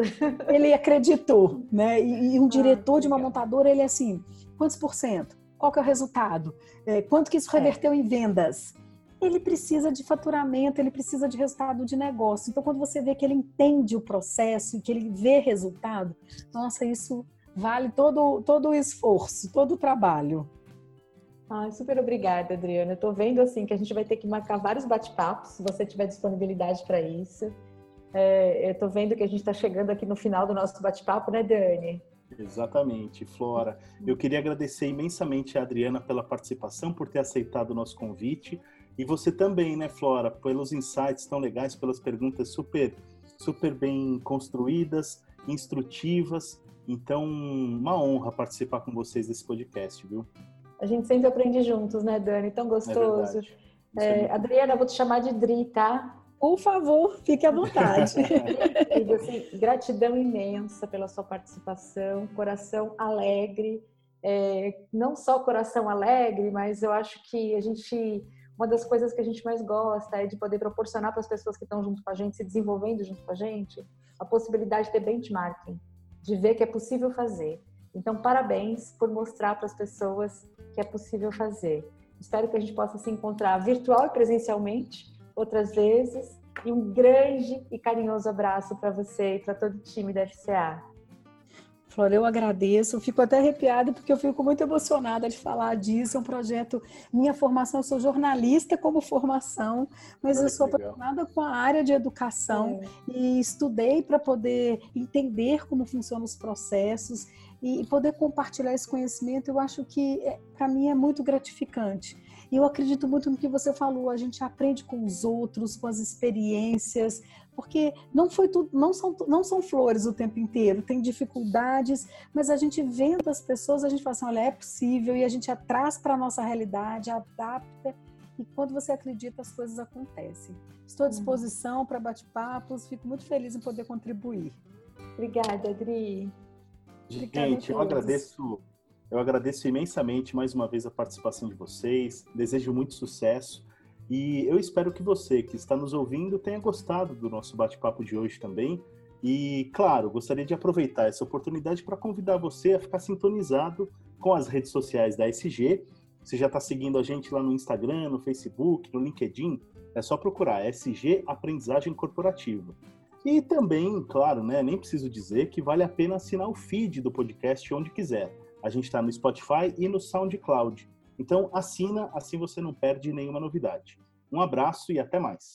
Ele 0.47 0.73
acreditou, 0.73 1.63
né? 1.69 2.01
E, 2.01 2.36
e 2.36 2.39
um 2.39 2.45
ah, 2.45 2.49
diretor 2.49 3.01
de 3.01 3.08
uma 3.08 3.19
montadora, 3.19 3.69
ele 3.69 3.82
é 3.82 3.86
assim, 3.86 4.23
quantos 4.58 4.77
por 4.77 4.95
cento? 4.95 5.38
Qual 5.58 5.71
que 5.71 5.77
é 5.77 5.82
o 5.82 5.86
resultado? 5.86 6.56
É, 6.86 7.01
quanto 7.01 7.30
que 7.30 7.38
isso 7.38 7.56
é. 7.56 7.60
reverteu 7.60 7.91
é. 7.91 7.97
em 7.97 8.08
vendas? 8.08 8.73
Ele 9.21 9.39
precisa 9.39 9.91
de 9.91 10.04
faturamento, 10.04 10.82
ele 10.82 10.89
precisa 10.89 11.27
de 11.27 11.38
resultado 11.38 11.86
de 11.86 11.95
negócio. 11.95 12.49
Então, 12.49 12.63
quando 12.63 12.80
você 12.80 13.01
vê 13.01 13.13
que 13.13 13.23
ele 13.23 13.36
entende 13.36 13.95
o 13.95 14.01
processo 14.01 14.77
e 14.77 14.82
que 14.82 14.91
ele 14.91 15.10
vê 15.10 15.39
resultado, 15.39 16.15
nossa, 16.51 16.86
isso 16.86 17.23
vale 17.56 17.89
todo, 17.91 18.41
todo 18.41 18.69
o 18.69 18.73
esforço, 18.73 19.51
todo 19.51 19.73
o 19.73 19.77
trabalho. 19.77 20.49
Super 21.71 21.99
obrigada, 21.99 22.53
Adriana. 22.53 22.93
Estou 22.93 23.13
vendo 23.13 23.41
assim 23.41 23.65
que 23.65 23.73
a 23.73 23.77
gente 23.77 23.93
vai 23.93 24.05
ter 24.05 24.17
que 24.17 24.27
marcar 24.27 24.57
vários 24.57 24.85
bate-papos, 24.85 25.51
se 25.51 25.63
você 25.63 25.85
tiver 25.85 26.07
disponibilidade 26.07 26.83
para 26.85 27.01
isso. 27.01 27.51
É, 28.13 28.67
eu 28.67 28.71
estou 28.71 28.89
vendo 28.89 29.15
que 29.15 29.23
a 29.23 29.27
gente 29.27 29.39
está 29.39 29.53
chegando 29.53 29.89
aqui 29.89 30.05
no 30.05 30.15
final 30.15 30.45
do 30.45 30.53
nosso 30.53 30.81
bate-papo, 30.81 31.31
né, 31.31 31.43
Dani? 31.43 32.01
Exatamente, 32.37 33.25
Flora. 33.25 33.77
Eu 34.05 34.15
queria 34.15 34.39
agradecer 34.39 34.87
imensamente 34.87 35.57
a 35.57 35.63
Adriana 35.63 35.99
pela 35.99 36.23
participação, 36.23 36.93
por 36.93 37.07
ter 37.07 37.19
aceitado 37.19 37.71
o 37.71 37.75
nosso 37.75 37.95
convite. 37.95 38.61
E 38.97 39.05
você 39.05 39.31
também, 39.31 39.75
né, 39.75 39.89
Flora, 39.89 40.31
pelos 40.31 40.71
insights 40.71 41.25
tão 41.25 41.39
legais, 41.39 41.75
pelas 41.75 41.99
perguntas 41.99 42.49
super, 42.49 42.93
super 43.37 43.73
bem 43.73 44.19
construídas 44.19 45.23
instrutivas. 45.47 46.61
Então, 46.87 47.23
uma 47.23 48.01
honra 48.01 48.31
participar 48.31 48.81
com 48.81 48.91
vocês 48.91 49.27
desse 49.27 49.45
podcast, 49.45 50.05
viu? 50.05 50.25
A 50.81 50.85
gente 50.85 51.07
sempre 51.07 51.27
aprende 51.27 51.61
juntos, 51.61 52.03
né, 52.03 52.19
Dani? 52.19 52.51
Tão 52.51 52.67
gostoso. 52.67 53.39
É 53.39 53.61
é, 53.97 54.31
Adriana, 54.31 54.75
vou 54.75 54.85
te 54.85 54.93
chamar 54.93 55.19
de 55.19 55.33
Dri, 55.33 55.65
tá? 55.65 56.17
Por 56.39 56.57
favor, 56.57 57.19
fique 57.23 57.45
à 57.45 57.51
vontade. 57.51 58.15
e, 58.17 59.13
assim, 59.13 59.59
gratidão 59.59 60.17
imensa 60.17 60.87
pela 60.87 61.07
sua 61.07 61.23
participação, 61.23 62.25
coração 62.35 62.95
alegre, 62.97 63.83
é, 64.23 64.85
não 64.91 65.15
só 65.15 65.39
coração 65.39 65.89
alegre, 65.89 66.49
mas 66.51 66.81
eu 66.83 66.91
acho 66.91 67.21
que 67.29 67.53
a 67.55 67.61
gente, 67.61 68.25
uma 68.57 68.67
das 68.67 68.85
coisas 68.85 69.13
que 69.13 69.21
a 69.21 69.23
gente 69.23 69.43
mais 69.43 69.61
gosta 69.61 70.17
é 70.17 70.25
de 70.25 70.37
poder 70.37 70.57
proporcionar 70.57 71.11
para 71.11 71.19
as 71.19 71.27
pessoas 71.27 71.57
que 71.57 71.65
estão 71.65 71.83
junto 71.83 72.03
com 72.03 72.09
a 72.09 72.15
gente, 72.15 72.35
se 72.35 72.43
desenvolvendo 72.43 73.03
junto 73.03 73.21
com 73.23 73.31
a 73.31 73.35
gente, 73.35 73.85
a 74.19 74.25
possibilidade 74.25 74.87
de 74.87 74.93
ter 74.93 75.01
benchmarking, 75.01 75.79
de 76.21 76.35
ver 76.37 76.55
que 76.55 76.63
é 76.63 76.67
possível 76.67 77.11
fazer. 77.11 77.61
Então, 77.93 78.15
parabéns 78.15 78.93
por 78.97 79.10
mostrar 79.10 79.56
para 79.56 79.65
as 79.65 79.73
pessoas 79.73 80.47
que 80.73 80.80
é 80.80 80.84
possível 80.84 81.32
fazer. 81.32 81.88
Espero 82.19 82.47
que 82.47 82.56
a 82.56 82.60
gente 82.60 82.73
possa 82.73 82.97
se 82.97 83.10
encontrar 83.10 83.58
virtual 83.58 84.06
e 84.06 84.10
presencialmente 84.10 85.12
outras 85.36 85.73
vezes. 85.73 86.39
E 86.65 86.71
um 86.71 86.93
grande 86.93 87.65
e 87.71 87.80
carinhoso 87.80 88.30
abraço 88.30 88.75
para 88.75 88.91
você 88.91 89.36
e 89.36 89.39
para 89.39 89.56
todo 89.56 89.75
o 89.75 89.80
time 89.80 90.13
da 90.13 90.27
FCA. 90.27 90.91
Flor, 91.91 92.13
eu 92.13 92.23
agradeço, 92.23 92.95
eu 92.95 93.01
fico 93.01 93.21
até 93.21 93.38
arrepiada 93.38 93.91
porque 93.91 94.13
eu 94.13 94.17
fico 94.17 94.41
muito 94.41 94.62
emocionada 94.62 95.27
de 95.27 95.38
falar 95.38 95.75
disso. 95.75 96.15
É 96.15 96.19
um 96.21 96.23
projeto, 96.23 96.82
minha 97.12 97.34
formação, 97.34 97.82
eu 97.82 97.84
sou 97.84 97.99
jornalista 97.99 98.77
como 98.77 99.01
formação, 99.01 99.89
mas 100.21 100.38
Olha 100.38 100.45
eu 100.45 100.49
sou 100.49 100.67
apaixonada 100.67 101.25
com 101.25 101.41
a 101.41 101.49
área 101.49 101.84
de 101.84 101.91
educação 101.91 102.80
é. 102.82 103.12
e 103.12 103.39
estudei 103.41 104.01
para 104.01 104.17
poder 104.17 104.80
entender 104.95 105.67
como 105.67 105.86
funcionam 105.86 106.23
os 106.23 106.36
processos 106.36 107.27
e 107.62 107.86
poder 107.86 108.13
compartilhar 108.13 108.74
esse 108.74 108.88
conhecimento. 108.88 109.50
Eu 109.50 109.60
acho 109.60 109.86
que 109.86 110.19
é, 110.21 110.39
para 110.56 110.67
mim 110.67 110.89
é 110.89 110.95
muito 110.95 111.24
gratificante. 111.24 112.17
E 112.52 112.56
eu 112.56 112.65
acredito 112.65 113.08
muito 113.08 113.30
no 113.30 113.38
que 113.38 113.47
você 113.47 113.71
falou, 113.71 114.10
a 114.10 114.17
gente 114.17 114.43
aprende 114.43 114.84
com 114.84 115.06
os 115.06 115.24
outros, 115.24 115.78
com 115.78 115.88
as 115.88 116.00
experiências, 116.00 117.21
porque 117.56 117.93
não 118.13 118.30
foi 118.30 118.50
tudo, 118.50 118.69
não 118.74 118.93
são, 118.93 119.15
não 119.26 119.41
são 119.41 119.62
flores 119.62 120.06
o 120.06 120.12
tempo 120.12 120.38
inteiro, 120.38 120.82
tem 120.82 121.02
dificuldades, 121.02 122.08
mas 122.34 122.50
a 122.50 122.58
gente 122.58 122.82
vendo 122.82 123.30
as 123.30 123.39
pessoas, 123.39 123.86
a 123.86 123.89
gente 123.89 124.04
fala 124.04 124.12
assim, 124.12 124.26
olha, 124.26 124.39
é 124.39 124.52
possível, 124.52 125.15
e 125.15 125.24
a 125.24 125.30
gente 125.30 125.50
traz 125.65 125.97
para 125.97 126.15
a 126.15 126.17
nossa 126.17 126.41
realidade, 126.41 127.10
adapta, 127.10 127.95
e 128.38 128.43
quando 128.56 128.74
você 128.74 128.91
acredita, 128.91 129.41
as 129.41 129.52
coisas 129.52 129.80
acontecem. 129.80 130.56
Estou 130.86 131.06
à 131.06 131.08
uhum. 131.08 131.12
disposição 131.12 131.86
para 131.86 132.00
bate-papos, 132.00 132.88
fico 132.88 133.08
muito 133.08 133.24
feliz 133.24 133.56
em 133.56 133.60
poder 133.60 133.86
contribuir. 133.86 134.52
Obrigada, 135.13 135.69
Adri. 135.69 136.30
Gente, 137.12 137.71
eu 137.71 137.80
agradeço 137.80 138.62
eu 139.10 139.19
agradeço 139.19 139.67
imensamente 139.67 140.34
mais 140.34 140.56
uma 140.56 140.69
vez 140.69 140.86
a 140.86 140.91
participação 140.91 141.50
de 141.50 141.56
vocês, 141.56 142.24
desejo 142.34 142.74
muito 142.74 142.93
sucesso 142.93 143.62
e 144.10 144.45
eu 144.45 144.60
espero 144.60 144.91
que 144.91 145.02
você 145.02 145.41
que 145.41 145.56
está 145.56 145.76
nos 145.76 145.93
ouvindo 145.93 146.38
tenha 146.38 146.60
gostado 146.60 147.15
do 147.15 147.30
nosso 147.30 147.56
bate-papo 147.56 148.04
de 148.04 148.17
hoje 148.17 148.39
também. 148.41 148.84
E, 149.24 149.71
claro, 149.74 150.10
gostaria 150.10 150.43
de 150.43 150.54
aproveitar 150.54 151.08
essa 151.08 151.24
oportunidade 151.24 151.82
para 151.82 151.95
convidar 151.95 152.38
você 152.38 152.74
a 152.74 152.80
ficar 152.80 153.00
sintonizado 153.00 153.89
com 154.19 154.34
as 154.34 154.50
redes 154.50 154.69
sociais 154.69 155.15
da 155.15 155.30
SG. 155.30 155.86
Você 156.21 156.36
já 156.36 156.47
está 156.47 156.60
seguindo 156.60 156.97
a 156.97 157.04
gente 157.04 157.34
lá 157.34 157.41
no 157.41 157.54
Instagram, 157.54 158.10
no 158.10 158.19
Facebook, 158.19 158.93
no 158.93 159.00
LinkedIn? 159.00 159.62
É 159.95 160.02
só 160.02 160.17
procurar 160.17 160.65
SG 160.65 161.24
Aprendizagem 161.26 161.93
Corporativa. 161.93 162.76
E 163.23 163.41
também, 163.41 164.03
claro, 164.03 164.43
né, 164.43 164.63
nem 164.63 164.77
preciso 164.77 165.10
dizer 165.10 165.49
que 165.49 165.62
vale 165.62 165.84
a 165.84 165.89
pena 165.89 166.15
assinar 166.15 166.49
o 166.49 166.55
feed 166.55 167.01
do 167.01 167.12
podcast 167.12 167.71
onde 167.73 167.91
quiser. 167.91 168.36
A 168.63 168.69
gente 168.69 168.86
está 168.86 169.01
no 169.01 169.12
Spotify 169.12 169.73
e 169.77 169.88
no 169.88 169.99
SoundCloud. 169.99 170.89
Então 171.19 171.49
assina, 171.53 172.10
assim 172.13 172.38
você 172.38 172.60
não 172.60 172.73
perde 172.73 173.13
nenhuma 173.13 173.39
novidade. 173.39 173.99
Um 174.31 174.41
abraço 174.41 174.91
e 174.91 174.99
até 174.99 175.19
mais. 175.19 175.49